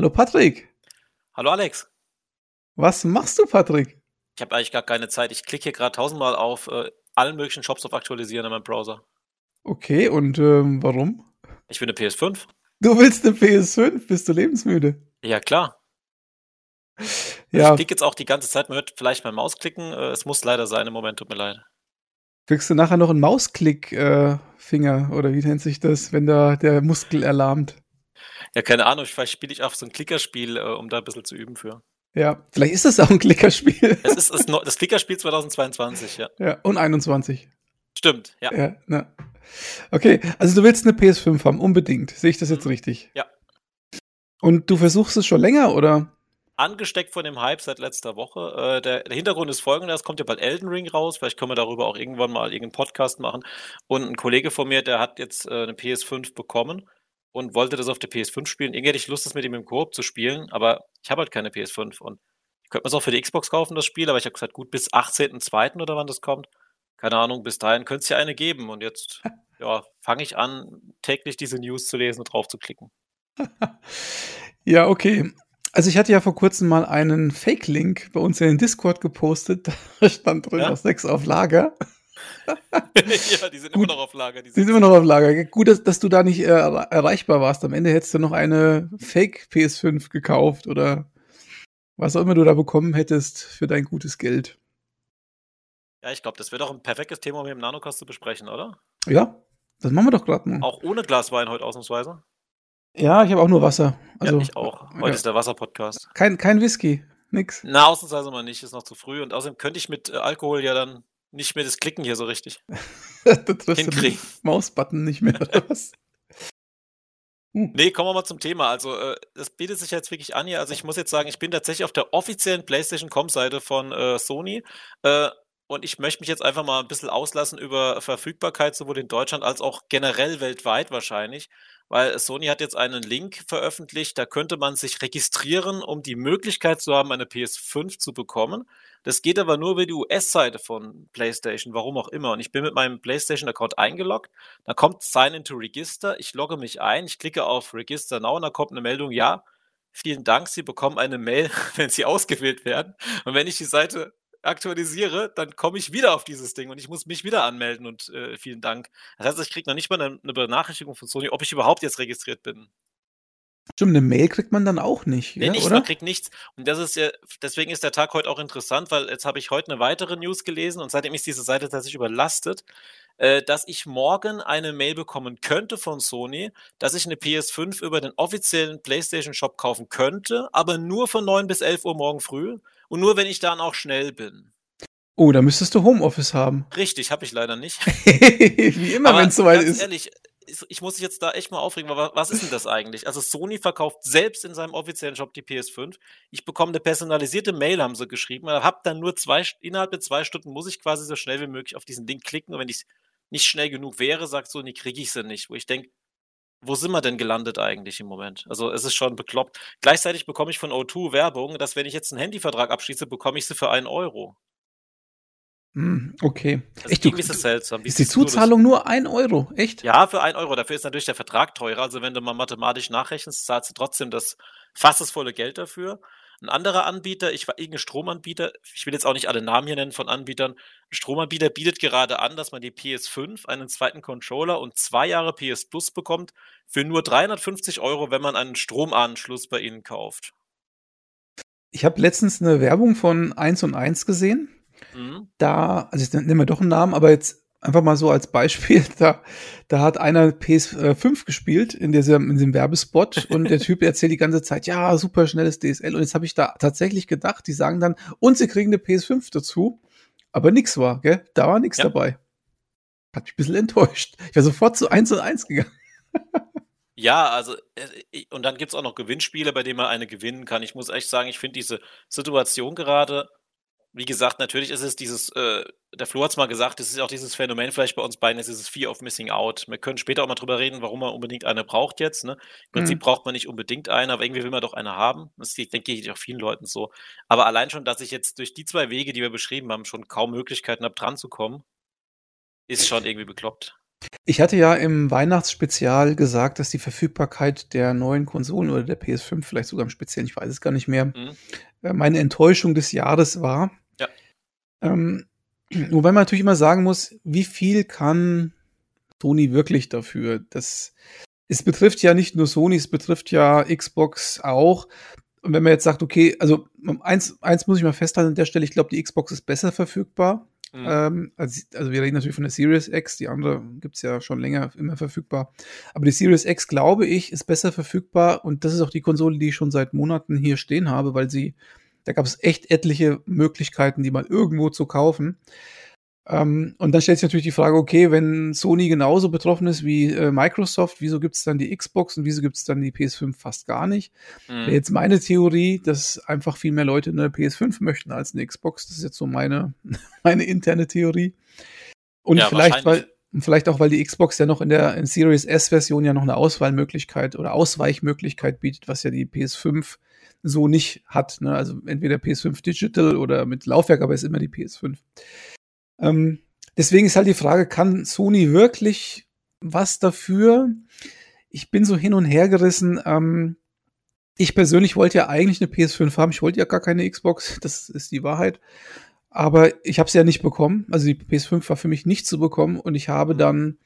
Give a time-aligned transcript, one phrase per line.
[0.00, 0.66] Hallo Patrick.
[1.34, 1.86] Hallo Alex.
[2.74, 4.00] Was machst du, Patrick?
[4.34, 5.30] Ich habe eigentlich gar keine Zeit.
[5.30, 9.04] Ich klicke hier gerade tausendmal auf äh, allen möglichen Shops auf Aktualisieren in meinem Browser.
[9.62, 11.30] Okay, und ähm, warum?
[11.68, 12.46] Ich will eine PS5.
[12.80, 14.06] Du willst eine PS5?
[14.06, 15.02] Bist du lebensmüde?
[15.22, 15.78] Ja, klar.
[17.50, 18.70] Ja, Ich klicke jetzt auch die ganze Zeit.
[18.70, 19.92] Man hört vielleicht mein Mausklicken.
[19.92, 21.18] Äh, es muss leider sein im Moment.
[21.18, 21.60] Tut mir leid.
[22.46, 27.22] kriegst du nachher noch einen Mausklick-Finger oder wie nennt sich das, wenn da der Muskel
[27.22, 27.76] erlahmt?
[28.54, 29.06] Ja, keine Ahnung.
[29.06, 31.82] Vielleicht spiele ich auch so ein Klickerspiel, äh, um da ein bisschen zu üben für.
[32.14, 33.98] Ja, vielleicht ist das auch ein Klickerspiel.
[34.02, 36.28] Es ist das, das Klickerspiel 2022, ja.
[36.38, 37.48] ja, und 21.
[37.96, 38.52] Stimmt, ja.
[38.54, 39.12] Ja, na.
[39.90, 42.10] Okay, also du willst eine PS5 haben, unbedingt.
[42.10, 43.10] Sehe ich das jetzt richtig?
[43.14, 43.26] Ja.
[44.40, 46.16] Und du versuchst es schon länger, oder?
[46.56, 48.54] Angesteckt von dem Hype seit letzter Woche.
[48.56, 51.16] Äh, der, der Hintergrund ist folgender: Es kommt ja bald Elden Ring raus.
[51.16, 53.42] Vielleicht können wir darüber auch irgendwann mal irgendeinen Podcast machen.
[53.86, 56.88] Und ein Kollege von mir, der hat jetzt äh, eine PS5 bekommen
[57.32, 58.74] und wollte das auf der PS5 spielen.
[58.74, 61.30] Irgendwie hätte ich Lust, das mit ihm im Koop zu spielen, aber ich habe halt
[61.30, 62.20] keine PS5 und
[62.62, 64.52] ich könnte mir es auch für die Xbox kaufen, das Spiel, aber ich habe gesagt,
[64.52, 65.80] gut, bis 18.02.
[65.80, 66.48] oder wann das kommt.
[66.96, 68.68] Keine Ahnung, bis dahin könnte es ja eine geben.
[68.68, 69.22] Und jetzt
[69.58, 72.90] ja, fange ich an, täglich diese News zu lesen und drauf zu klicken.
[74.64, 75.32] Ja, okay.
[75.72, 79.68] Also ich hatte ja vor kurzem mal einen Fake-Link bei uns in den Discord gepostet.
[80.00, 80.70] Da stand drin Ja?
[80.70, 81.74] noch sechs auf Lager.
[82.46, 83.84] ja, die sind Gut.
[83.84, 84.42] immer noch auf Lager.
[84.42, 85.44] Die sind immer noch auf Lager.
[85.44, 87.64] Gut, dass, dass du da nicht äh, erre- erreichbar warst.
[87.64, 91.10] Am Ende hättest du noch eine Fake PS5 gekauft oder
[91.96, 94.58] was auch immer du da bekommen hättest für dein gutes Geld.
[96.02, 98.48] Ja, ich glaube, das wäre doch ein perfektes Thema, um hier im Nanocast zu besprechen,
[98.48, 98.78] oder?
[99.06, 99.36] Ja,
[99.80, 100.62] das machen wir doch gerade mal.
[100.62, 102.22] Auch ohne Glas Wein heute ausnahmsweise.
[102.96, 103.98] Ja, ich habe auch nur Wasser.
[104.18, 104.90] Also ja, ich auch.
[104.94, 105.14] Heute ja.
[105.14, 106.08] ist der Wasser-Podcast.
[106.14, 107.60] kein, kein Whisky, nix.
[107.64, 109.22] Na, ausnahmsweise mal nicht, ist noch zu früh.
[109.22, 112.24] Und außerdem könnte ich mit äh, Alkohol ja dann nicht mehr das Klicken hier so
[112.24, 112.60] richtig.
[113.24, 114.18] da triffst du den.
[114.42, 115.92] Mausbutton nicht mehr oder was?
[117.52, 118.70] Nee, kommen wir mal zum Thema.
[118.70, 120.60] Also, äh, das bietet sich jetzt wirklich an hier.
[120.60, 124.62] Also, ich muss jetzt sagen, ich bin tatsächlich auf der offiziellen PlayStation-Com-Seite von äh, Sony.
[125.02, 125.30] Äh,
[125.66, 129.42] und ich möchte mich jetzt einfach mal ein bisschen auslassen über Verfügbarkeit, sowohl in Deutschland
[129.42, 131.48] als auch generell weltweit wahrscheinlich.
[131.90, 136.80] Weil Sony hat jetzt einen Link veröffentlicht, da könnte man sich registrieren, um die Möglichkeit
[136.80, 138.64] zu haben, eine PS5 zu bekommen.
[139.02, 142.30] Das geht aber nur über die US-Seite von PlayStation, warum auch immer.
[142.32, 144.30] Und ich bin mit meinem PlayStation-Account eingeloggt.
[144.64, 146.18] Da kommt Sign into Register.
[146.20, 149.42] Ich logge mich ein, ich klicke auf Register Now und da kommt eine Meldung, ja,
[149.90, 152.94] vielen Dank, Sie bekommen eine Mail, wenn Sie ausgewählt werden.
[153.24, 156.88] Und wenn ich die Seite aktualisiere, dann komme ich wieder auf dieses Ding und ich
[156.88, 158.88] muss mich wieder anmelden und äh, vielen Dank.
[159.18, 161.82] Das heißt, ich kriege noch nicht mal eine, eine Benachrichtigung von Sony, ob ich überhaupt
[161.82, 162.68] jetzt registriert bin.
[163.74, 165.76] Stimmt, eine Mail kriegt man dann auch nicht, Nee, ja, nichts, oder?
[165.76, 166.30] man kriegt nichts.
[166.56, 167.10] Und das ist ja,
[167.42, 170.44] deswegen ist der Tag heute auch interessant, weil jetzt habe ich heute eine weitere News
[170.44, 172.64] gelesen und seitdem ist diese Seite tatsächlich überlastet,
[173.18, 178.00] äh, dass ich morgen eine Mail bekommen könnte von Sony, dass ich eine PS5 über
[178.00, 182.58] den offiziellen PlayStation Shop kaufen könnte, aber nur von 9 bis 11 Uhr morgen früh
[182.90, 184.52] und nur wenn ich dann auch schnell bin.
[185.16, 186.66] Oh, da müsstest du Homeoffice haben.
[186.76, 187.78] Richtig, habe ich leider nicht.
[187.86, 189.80] Wie immer, wenn es soweit ist.
[189.80, 190.10] ehrlich,
[190.68, 193.06] ich- muss mich jetzt da echt mal aufregen, weil wa- was ist denn das eigentlich?
[193.06, 195.96] Also Sony verkauft selbst in seinem offiziellen Shop die PS5.
[196.30, 198.48] Ich bekomme eine personalisierte Mail, haben sie geschrieben.
[198.48, 201.76] Hab dann nur zwei, innerhalb der zwei Stunden muss ich quasi so schnell wie möglich
[201.76, 202.54] auf diesen Link klicken.
[202.54, 202.84] Und wenn ich
[203.30, 205.50] nicht schnell genug wäre, sagt Sony, kriege ich sie nicht.
[205.50, 205.90] Wo ich denke,
[206.62, 208.44] wo sind wir denn gelandet eigentlich im Moment?
[208.48, 209.58] Also es ist schon bekloppt.
[209.80, 213.46] Gleichzeitig bekomme ich von O2 Werbung, dass wenn ich jetzt einen Handyvertrag abschließe, bekomme ich
[213.46, 214.36] sie für einen Euro.
[215.74, 216.62] Hm, okay.
[216.76, 217.84] Also Echt, du, irgendwie ist das seltsam.
[217.84, 218.10] Wie ist die du?
[218.10, 219.50] Zuzahlung nur ein Euro?
[219.54, 219.84] Echt?
[219.84, 220.56] Ja, für ein Euro.
[220.56, 221.82] Dafür ist natürlich der Vertrag teurer.
[221.82, 224.36] Also wenn du mal mathematisch nachrechnest, zahlst du trotzdem das
[224.74, 226.00] fast das volle Geld dafür.
[226.42, 229.76] Ein anderer Anbieter, ich war irgendein Stromanbieter, ich will jetzt auch nicht alle Namen hier
[229.76, 230.56] nennen von Anbietern, ein
[230.88, 235.66] Stromanbieter bietet gerade an, dass man die PS5, einen zweiten Controller und zwei Jahre PS
[235.66, 236.32] Plus bekommt
[236.66, 240.32] für nur 350 Euro, wenn man einen Stromanschluss bei ihnen kauft.
[241.72, 244.48] Ich habe letztens eine Werbung von 1 und 1 gesehen.
[244.94, 245.28] Mhm.
[245.36, 249.22] Da, also ich nehme doch einen Namen, aber jetzt einfach mal so als Beispiel, da,
[249.68, 254.16] da hat einer PS5 gespielt in diesem, in diesem Werbespot und der Typ erzählt die
[254.16, 257.80] ganze Zeit, ja, super schnelles DSL und jetzt habe ich da tatsächlich gedacht, die sagen
[257.80, 259.80] dann, und sie kriegen eine PS5 dazu,
[260.32, 261.24] aber nix war, gell?
[261.34, 261.84] Da war nix Ja.
[261.84, 262.18] dabei.
[263.14, 264.14] Hat mich ein bisschen enttäuscht.
[264.28, 265.72] Ich wäre sofort zu 1 und 1 gegangen.
[266.96, 270.44] Ja, also, äh, ich- und dann gibt's auch noch Gewinnspiele, bei denen man eine gewinnen
[270.44, 270.62] kann.
[270.62, 271.80] Ich muss echt sagen, ich finde diese
[272.10, 273.30] Situation gerade,
[273.92, 277.08] wie gesagt, natürlich ist es dieses, äh, der Flo hat's mal gesagt, es ist auch
[277.08, 279.66] dieses Phänomen vielleicht bei uns beiden, es ist dieses Fear of Missing Out.
[279.66, 282.24] Wir können später auch mal drüber reden, warum man unbedingt eine braucht jetzt.
[282.24, 282.32] Ne?
[282.32, 283.00] Im Prinzip Mhm.
[283.00, 285.30] braucht man nicht unbedingt eine, aber irgendwie will man doch eine haben.
[285.36, 286.92] Das geht, denke ich, auch vielen Leuten so.
[287.26, 290.06] Aber allein schon, dass ich jetzt durch die zwei Wege, die wir beschrieben haben, schon
[290.06, 291.64] kaum Möglichkeiten habe, dran zu kommen,
[292.68, 293.76] ist schon irgendwie bekloppt.
[294.24, 299.44] Ich hatte ja im Weihnachtsspezial gesagt, dass die Verfügbarkeit der neuen Konsolen oder der PS5
[299.44, 301.36] vielleicht sogar im Speziellen, ich weiß es gar nicht mehr, mhm.
[301.82, 303.70] Äh, meine Enttäuschung des Jahres war.
[304.82, 305.26] Ähm,
[305.90, 308.52] wobei man natürlich immer sagen muss, wie viel kann
[309.20, 310.40] Sony wirklich dafür?
[310.50, 310.94] Das,
[311.48, 314.88] es betrifft ja nicht nur Sony, es betrifft ja Xbox auch.
[315.42, 316.68] Und wenn man jetzt sagt, okay, also
[317.00, 319.72] eins, eins muss ich mal festhalten an der Stelle, ich glaube, die Xbox ist besser
[319.72, 320.46] verfügbar.
[320.72, 320.86] Mhm.
[320.86, 324.38] Ähm, also, also, wir reden natürlich von der Series X, die andere gibt's ja schon
[324.38, 325.52] länger immer verfügbar.
[325.94, 329.38] Aber die Series X, glaube ich, ist besser verfügbar und das ist auch die Konsole,
[329.38, 331.54] die ich schon seit Monaten hier stehen habe, weil sie,
[332.04, 335.38] da gab es echt etliche Möglichkeiten, die mal irgendwo zu kaufen.
[336.30, 340.12] Ähm, und dann stellt sich natürlich die Frage, okay, wenn Sony genauso betroffen ist wie
[340.12, 343.34] äh, Microsoft, wieso gibt es dann die Xbox und wieso gibt es dann die PS5
[343.36, 344.12] fast gar nicht?
[344.48, 344.70] Mhm.
[344.70, 348.86] Jetzt meine Theorie, dass einfach viel mehr Leute eine PS5 möchten als eine Xbox.
[348.86, 349.74] Das ist jetzt so meine,
[350.22, 351.34] meine interne Theorie.
[352.22, 353.08] Und ja, vielleicht, weil,
[353.38, 356.36] vielleicht auch, weil die Xbox ja noch in der in Series S-Version ja noch eine
[356.36, 359.98] Auswahlmöglichkeit oder Ausweichmöglichkeit bietet, was ja die PS5
[360.42, 361.40] so nicht hat.
[361.40, 361.54] Ne?
[361.54, 364.96] Also entweder PS5 Digital oder mit Laufwerk, aber es ist immer die PS5.
[366.00, 366.40] Ähm,
[366.76, 369.26] deswegen ist halt die Frage, kann Sony wirklich
[369.60, 370.70] was dafür?
[371.50, 373.00] Ich bin so hin und her gerissen.
[373.04, 373.56] Ähm,
[374.36, 376.30] ich persönlich wollte ja eigentlich eine PS5 haben.
[376.30, 377.58] Ich wollte ja gar keine Xbox.
[377.60, 378.60] Das ist die Wahrheit.
[379.30, 380.86] Aber ich habe sie ja nicht bekommen.
[380.90, 383.78] Also die PS5 war für mich nicht zu bekommen und ich habe dann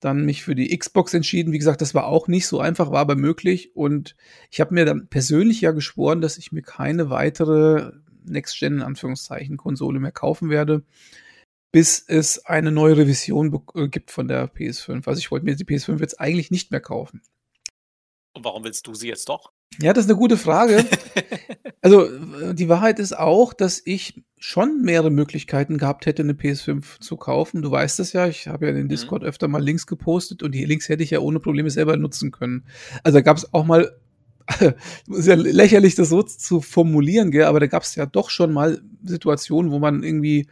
[0.00, 1.52] dann mich für die Xbox entschieden.
[1.52, 3.76] Wie gesagt, das war auch nicht so einfach, war aber möglich.
[3.76, 4.16] Und
[4.50, 7.92] ich habe mir dann persönlich ja geschworen, dass ich mir keine weitere
[8.24, 10.82] Next-Gen in Anführungszeichen Konsole mehr kaufen werde
[11.72, 15.08] bis es eine neue Revision äh, gibt von der PS5.
[15.08, 17.22] Also ich wollte mir die PS5 jetzt eigentlich nicht mehr kaufen.
[18.34, 19.51] Und warum willst du sie jetzt doch?
[19.80, 20.84] Ja, das ist eine gute Frage.
[21.82, 27.00] also äh, die Wahrheit ist auch, dass ich schon mehrere Möglichkeiten gehabt hätte, eine PS5
[27.00, 27.62] zu kaufen.
[27.62, 28.90] Du weißt es ja, ich habe ja in den mhm.
[28.90, 29.28] Discord mhm.
[29.28, 32.64] öfter mal Links gepostet und die Links hätte ich ja ohne Probleme selber nutzen können.
[33.02, 33.96] Also da gab es auch mal
[35.08, 37.44] ist ja lächerlich, das so zu formulieren, gell?
[37.44, 40.48] aber da gab es ja doch schon mal Situationen, wo man irgendwie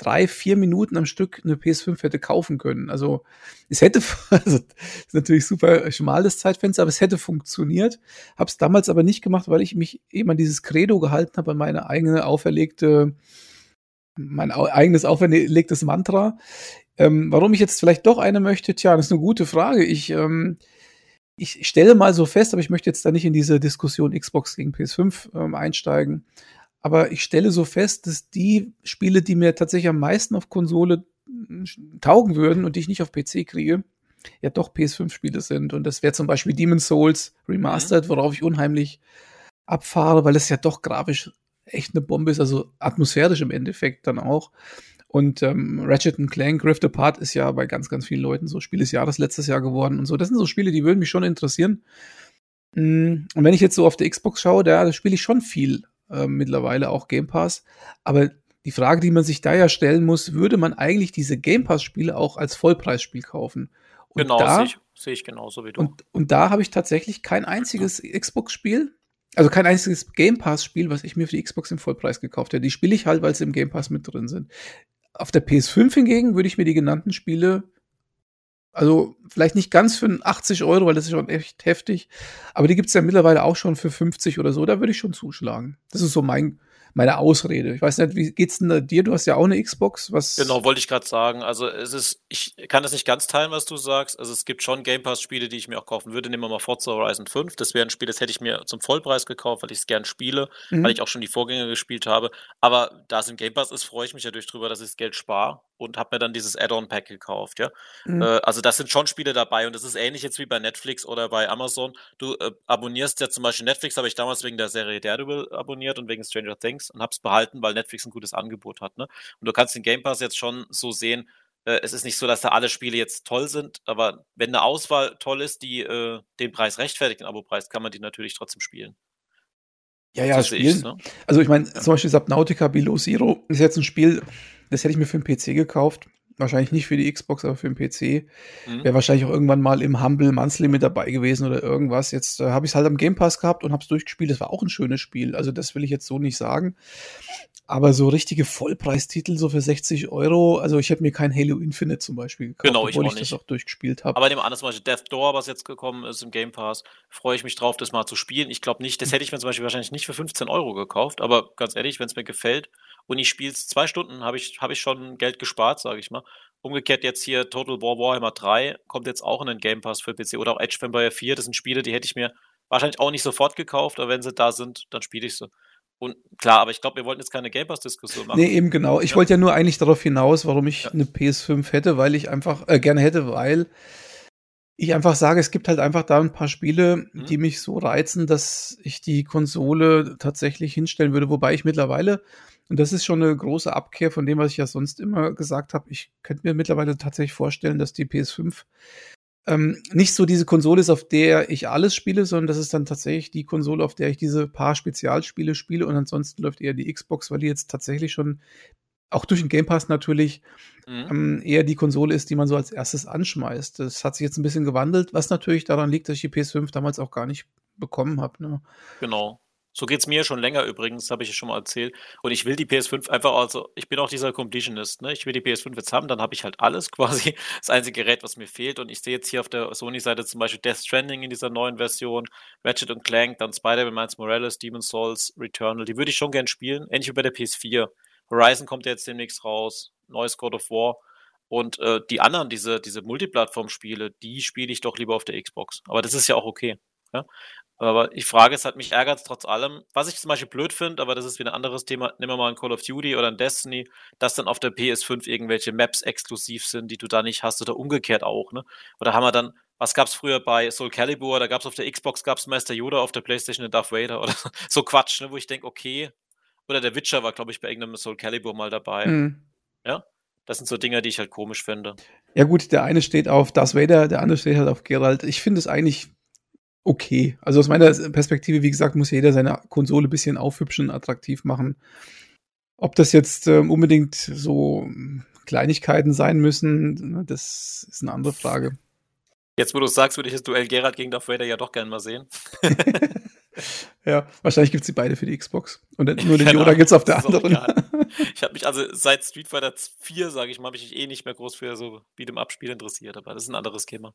[0.00, 2.90] drei, vier Minuten am Stück eine PS5 hätte kaufen können.
[2.90, 3.22] Also
[3.68, 8.00] es hätte, also ist natürlich super schmal das Zeitfenster, aber es hätte funktioniert.
[8.36, 11.50] Habe es damals aber nicht gemacht, weil ich mich eben an dieses Credo gehalten habe,
[11.50, 13.14] an meine eigene auferlegte,
[14.16, 16.38] mein eigenes auferlegtes Mantra.
[16.96, 19.84] Ähm, warum ich jetzt vielleicht doch eine möchte, tja, das ist eine gute Frage.
[19.84, 20.58] Ich ähm,
[21.40, 24.56] ich stelle mal so fest, aber ich möchte jetzt da nicht in diese Diskussion Xbox
[24.56, 26.26] gegen PS5 ähm, einsteigen.
[26.82, 31.04] Aber ich stelle so fest, dass die Spiele, die mir tatsächlich am meisten auf Konsole
[31.26, 31.64] hm,
[32.00, 33.84] taugen würden und die ich nicht auf PC kriege,
[34.40, 35.72] ja doch PS5-Spiele sind.
[35.72, 38.08] Und das wäre zum Beispiel Demon's Souls Remastered, mhm.
[38.08, 39.00] worauf ich unheimlich
[39.66, 41.30] abfahre, weil es ja doch grafisch
[41.64, 44.50] echt eine Bombe ist, also atmosphärisch im Endeffekt dann auch.
[45.06, 48.78] Und ähm, Ratchet Clank Rift Apart ist ja bei ganz, ganz vielen Leuten so Spiel
[48.78, 50.16] des Jahres letztes Jahr geworden und so.
[50.16, 51.82] Das sind so Spiele, die würden mich schon interessieren.
[52.74, 55.40] Hm, und wenn ich jetzt so auf der Xbox schaue, da, da spiele ich schon
[55.40, 57.64] viel äh, mittlerweile auch Game Pass.
[58.04, 58.30] Aber
[58.64, 62.16] die Frage, die man sich da ja stellen muss, würde man eigentlich diese Game Pass-Spiele
[62.16, 63.70] auch als Vollpreisspiel kaufen?
[64.08, 65.80] Und genau, sehe ich, seh ich genauso wie du.
[65.80, 68.94] Und, und da habe ich tatsächlich kein einziges Xbox-Spiel,
[69.36, 72.62] also kein einziges Game Pass-Spiel, was ich mir für die Xbox im Vollpreis gekauft hätte.
[72.62, 74.50] Die spiele ich halt, weil sie im Game Pass mit drin sind.
[75.14, 77.64] Auf der PS5 hingegen würde ich mir die genannten Spiele
[78.72, 82.08] also vielleicht nicht ganz für 80 Euro, weil das ist schon echt heftig.
[82.54, 84.64] Aber die gibt's ja mittlerweile auch schon für 50 oder so.
[84.64, 85.76] Da würde ich schon zuschlagen.
[85.90, 86.60] Das ist so mein,
[86.94, 87.74] meine Ausrede.
[87.74, 89.02] Ich weiß nicht, wie geht's denn dir?
[89.02, 90.12] Du hast ja auch eine Xbox.
[90.12, 91.42] Was genau, wollte ich gerade sagen.
[91.42, 94.18] Also es ist, ich kann das nicht ganz teilen, was du sagst.
[94.18, 96.30] Also es gibt schon Game Pass-Spiele, die ich mir auch kaufen würde.
[96.30, 97.56] Nehmen wir mal Forza Horizon 5.
[97.56, 100.04] Das wäre ein Spiel, das hätte ich mir zum Vollpreis gekauft, weil ich es gern
[100.04, 100.84] spiele, mhm.
[100.84, 102.30] weil ich auch schon die Vorgänger gespielt habe.
[102.60, 104.96] Aber da es im Game Pass ist, freue ich mich natürlich drüber, dass ich das
[104.96, 107.70] Geld spare und habe mir dann dieses Add-on-Pack gekauft, ja.
[108.04, 108.22] Mhm.
[108.22, 111.06] Äh, also das sind schon Spiele dabei und das ist ähnlich jetzt wie bei Netflix
[111.06, 111.96] oder bei Amazon.
[112.18, 115.98] Du äh, abonnierst ja zum Beispiel Netflix, habe ich damals wegen der Serie Daredevil abonniert
[115.98, 118.96] und wegen Stranger Things und habe es behalten, weil Netflix ein gutes Angebot hat.
[118.98, 119.08] Ne?
[119.40, 121.28] Und du kannst den Game Pass jetzt schon so sehen,
[121.64, 124.62] äh, es ist nicht so, dass da alle Spiele jetzt toll sind, aber wenn eine
[124.62, 128.60] Auswahl toll ist, die äh, den Preis rechtfertigt, den Abo-Preis, kann man die natürlich trotzdem
[128.60, 128.96] spielen.
[130.14, 130.80] Ja, ja, so spielen.
[130.80, 130.96] Ne?
[131.26, 131.80] Also ich meine, ja.
[131.80, 134.22] zum Beispiel Subnautica Below Zero ist jetzt ein Spiel,
[134.70, 136.06] das hätte ich mir für den PC gekauft.
[136.38, 138.26] Wahrscheinlich nicht für die Xbox, aber für den PC.
[138.66, 138.82] Mhm.
[138.82, 142.12] Wäre wahrscheinlich auch irgendwann mal im Humble Monthly mit dabei gewesen oder irgendwas.
[142.12, 144.30] Jetzt äh, habe ich es halt am Game Pass gehabt und habe es durchgespielt.
[144.30, 145.36] Das war auch ein schönes Spiel.
[145.36, 146.76] Also das will ich jetzt so nicht sagen.
[147.66, 152.00] Aber so richtige Vollpreistitel, so für 60 Euro, also ich hätte mir kein Halo Infinite
[152.00, 153.30] zum Beispiel gekauft, genau, ich obwohl ich nicht.
[153.30, 154.16] das auch durchgespielt habe.
[154.16, 157.36] Aber dem anderen zum Beispiel Death Door, was jetzt gekommen ist im Game Pass, freue
[157.36, 158.50] ich mich drauf, das mal zu spielen.
[158.50, 161.20] Ich glaube nicht, das hätte ich mir zum Beispiel wahrscheinlich nicht für 15 Euro gekauft,
[161.20, 162.70] aber ganz ehrlich, wenn es mir gefällt
[163.10, 166.12] und ich spiele es zwei Stunden, habe ich, hab ich schon Geld gespart, sage ich
[166.12, 166.22] mal.
[166.62, 170.14] Umgekehrt jetzt hier Total War Warhammer 3 kommt jetzt auch in den Game Pass für
[170.14, 171.34] PC oder auch Edge Vampire 4.
[171.34, 172.32] Das sind Spiele, die hätte ich mir
[172.68, 175.48] wahrscheinlich auch nicht sofort gekauft, aber wenn sie da sind, dann spiele ich sie.
[175.98, 178.38] Und klar, aber ich glaube, wir wollten jetzt keine Game Pass-Diskussion machen.
[178.38, 179.00] Nee, eben genau.
[179.00, 179.16] Ich ja.
[179.16, 180.92] wollte ja nur eigentlich darauf hinaus, warum ich ja.
[180.92, 183.66] eine PS5 hätte, weil ich einfach äh, gerne hätte, weil
[184.76, 187.26] ich einfach sage, es gibt halt einfach da ein paar Spiele, mhm.
[187.26, 192.22] die mich so reizen, dass ich die Konsole tatsächlich hinstellen würde, wobei ich mittlerweile,
[192.70, 195.74] und das ist schon eine große Abkehr von dem, was ich ja sonst immer gesagt
[195.74, 198.62] habe, ich könnte mir mittlerweile tatsächlich vorstellen, dass die PS5
[199.48, 202.86] ähm, nicht so diese Konsole ist, auf der ich alles spiele, sondern das ist dann
[202.86, 206.92] tatsächlich die Konsole, auf der ich diese paar Spezialspiele spiele und ansonsten läuft eher die
[206.92, 208.40] Xbox, weil die jetzt tatsächlich schon
[209.10, 210.40] auch durch den Game Pass natürlich
[210.86, 211.06] mhm.
[211.10, 213.80] ähm, eher die Konsole ist, die man so als erstes anschmeißt.
[213.80, 216.70] Das hat sich jetzt ein bisschen gewandelt, was natürlich daran liegt, dass ich die PS5
[216.70, 218.40] damals auch gar nicht bekommen habe.
[218.40, 218.60] Ne?
[219.00, 219.40] Genau.
[219.72, 221.94] So geht es mir schon länger übrigens, habe ich ja schon mal erzählt.
[222.22, 225.12] Und ich will die PS5 einfach, also ich bin auch dieser Completionist, ne?
[225.12, 227.36] Ich will die PS5 jetzt haben, dann habe ich halt alles quasi.
[227.58, 228.78] Das einzige Gerät, was mir fehlt.
[228.80, 231.76] Und ich sehe jetzt hier auf der Sony-Seite zum Beispiel Death Stranding in dieser neuen
[231.78, 232.26] Version,
[232.64, 235.84] Ratchet und Clank, dann Spider-Man Miles Morales, Demon's Souls, Returnal.
[235.84, 236.88] Die würde ich schon gern spielen.
[236.90, 237.88] Endlich über der PS4.
[238.28, 240.96] Horizon kommt jetzt demnächst raus, neues God of War.
[241.48, 245.82] Und äh, die anderen, diese, diese Multiplattform-Spiele, die spiele ich doch lieber auf der Xbox.
[245.88, 246.78] Aber das ist ja auch okay.
[247.12, 247.24] Ja?
[247.80, 249.82] Aber ich frage es, hat mich ärgert trotz allem.
[249.94, 252.36] Was ich zum Beispiel blöd finde, aber das ist wieder ein anderes Thema, nehmen wir
[252.36, 256.02] mal ein Call of Duty oder ein Destiny, dass dann auf der PS5 irgendwelche Maps
[256.02, 258.52] exklusiv sind, die du da nicht hast oder umgekehrt auch.
[258.52, 258.64] Ne?
[259.00, 261.74] Oder haben wir dann, was gab es früher bei Soul Calibur, da gab es auf
[261.74, 264.34] der Xbox gab's Master Yoda, auf der Playstation den Darth Vader oder
[264.68, 265.30] so Quatsch, ne?
[265.30, 266.10] wo ich denke, okay.
[266.68, 269.06] Oder der Witcher war, glaube ich, bei irgendeinem Soul Calibur mal dabei.
[269.06, 269.42] Mhm.
[269.86, 270.04] Ja,
[270.44, 271.96] das sind so Dinge, die ich halt komisch finde.
[272.34, 275.22] Ja gut, der eine steht auf Darth Vader, der andere steht halt auf Geralt.
[275.22, 276.10] Ich finde es eigentlich
[276.84, 277.38] okay.
[277.42, 281.76] Also aus meiner Perspektive, wie gesagt, muss jeder seine Konsole ein bisschen aufhübschen, attraktiv machen.
[282.76, 284.88] Ob das jetzt ähm, unbedingt so
[285.46, 288.78] Kleinigkeiten sein müssen, ne, das ist eine andere Frage.
[289.58, 291.90] Jetzt, wo du sagst, würde ich das Duell Gerard gegen Darth Vader ja doch gerne
[291.90, 292.26] mal sehen.
[294.04, 295.82] ja, wahrscheinlich gibt es die beide für die Xbox.
[295.96, 297.58] Und nur den Yoda gibt es auf der anderen.
[298.34, 301.06] Ich habe mich also seit Street Fighter 4, sage ich mal, habe ich mich eh
[301.06, 304.14] nicht mehr groß für so Beat'em-up-Spiele interessiert, aber das ist ein anderes Thema.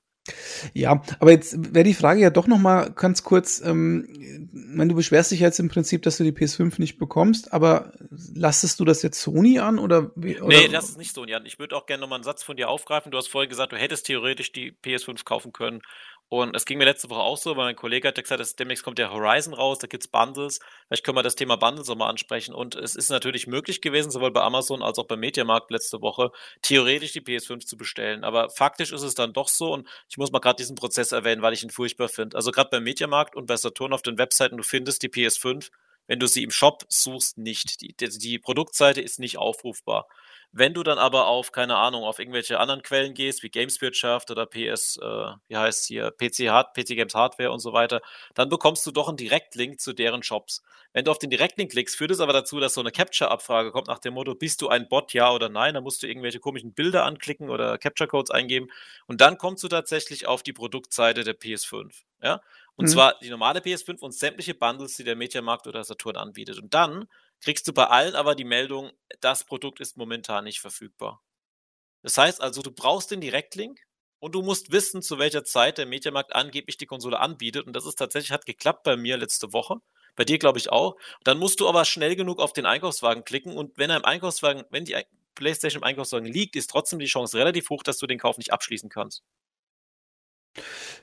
[0.73, 4.95] Ja, aber jetzt wäre die Frage ja doch noch mal ganz kurz, ähm, wenn du
[4.95, 7.93] beschwerst dich jetzt im Prinzip, dass du die PS5 nicht bekommst, aber
[8.33, 10.11] lastest du das jetzt Sony an oder?
[10.17, 10.47] oder?
[10.47, 11.45] Nee, das ist nicht Sony an.
[11.45, 13.11] Ich würde auch gerne noch mal einen Satz von dir aufgreifen.
[13.11, 15.81] Du hast vorhin gesagt, du hättest theoretisch die PS5 kaufen können
[16.27, 18.83] und es ging mir letzte Woche auch so, weil mein Kollege hat gesagt, dass demnächst
[18.83, 20.59] kommt der Horizon raus, da gibt's Bundles.
[20.87, 22.55] Vielleicht können wir das Thema Bundles auch mal ansprechen.
[22.55, 26.31] Und es ist natürlich möglich gewesen, sowohl bei Amazon als auch beim Mediamarkt letzte Woche,
[26.63, 28.23] theoretisch die PS5 zu bestellen.
[28.23, 31.43] Aber faktisch ist es dann doch so, und ich muss mal gerade diesen Prozess erwähnen,
[31.43, 32.35] weil ich ihn furchtbar finde.
[32.35, 35.69] Also gerade beim Mediamarkt und bei Saturn auf den Webseiten, du findest die PS5,
[36.07, 37.81] wenn du sie im Shop suchst, nicht.
[37.81, 40.07] Die, die, die Produktseite ist nicht aufrufbar.
[40.57, 44.45] Wenn du dann aber auf, keine Ahnung, auf irgendwelche anderen Quellen gehst, wie Gameswirtschaft oder
[44.45, 45.05] PS, äh,
[45.49, 48.01] wie heißt hier, PC, Hard, PC Games Hardware und so weiter,
[48.35, 50.63] dann bekommst du doch einen Direktlink zu deren Shops.
[50.93, 53.87] Wenn du auf den Direktlink klickst, führt es aber dazu, dass so eine Capture-Abfrage kommt
[53.87, 55.73] nach dem Motto, bist du ein Bot, ja oder nein?
[55.73, 58.67] Da musst du irgendwelche komischen Bilder anklicken oder Capture-Codes eingeben
[59.07, 61.91] und dann kommst du tatsächlich auf die Produktseite der PS5.
[62.23, 62.39] Ja?
[62.77, 62.89] Und mhm.
[62.89, 66.59] zwar die normale PS5 und sämtliche Bundles, die der Mediamarkt oder Saturn anbietet.
[66.59, 67.09] Und dann
[67.41, 71.21] kriegst du bei allen aber die Meldung, das Produkt ist momentan nicht verfügbar.
[72.03, 73.79] Das heißt also, du brauchst den Direktlink
[74.19, 77.67] und du musst wissen, zu welcher Zeit der Mediamarkt angeblich die Konsole anbietet.
[77.67, 79.77] Und das ist tatsächlich, hat geklappt bei mir letzte Woche.
[80.15, 80.95] Bei dir, glaube ich, auch.
[81.23, 84.63] Dann musst du aber schnell genug auf den Einkaufswagen klicken und wenn er im Einkaufswagen,
[84.69, 84.95] wenn die
[85.35, 88.53] PlayStation im Einkaufswagen liegt, ist trotzdem die Chance relativ hoch, dass du den Kauf nicht
[88.53, 89.23] abschließen kannst.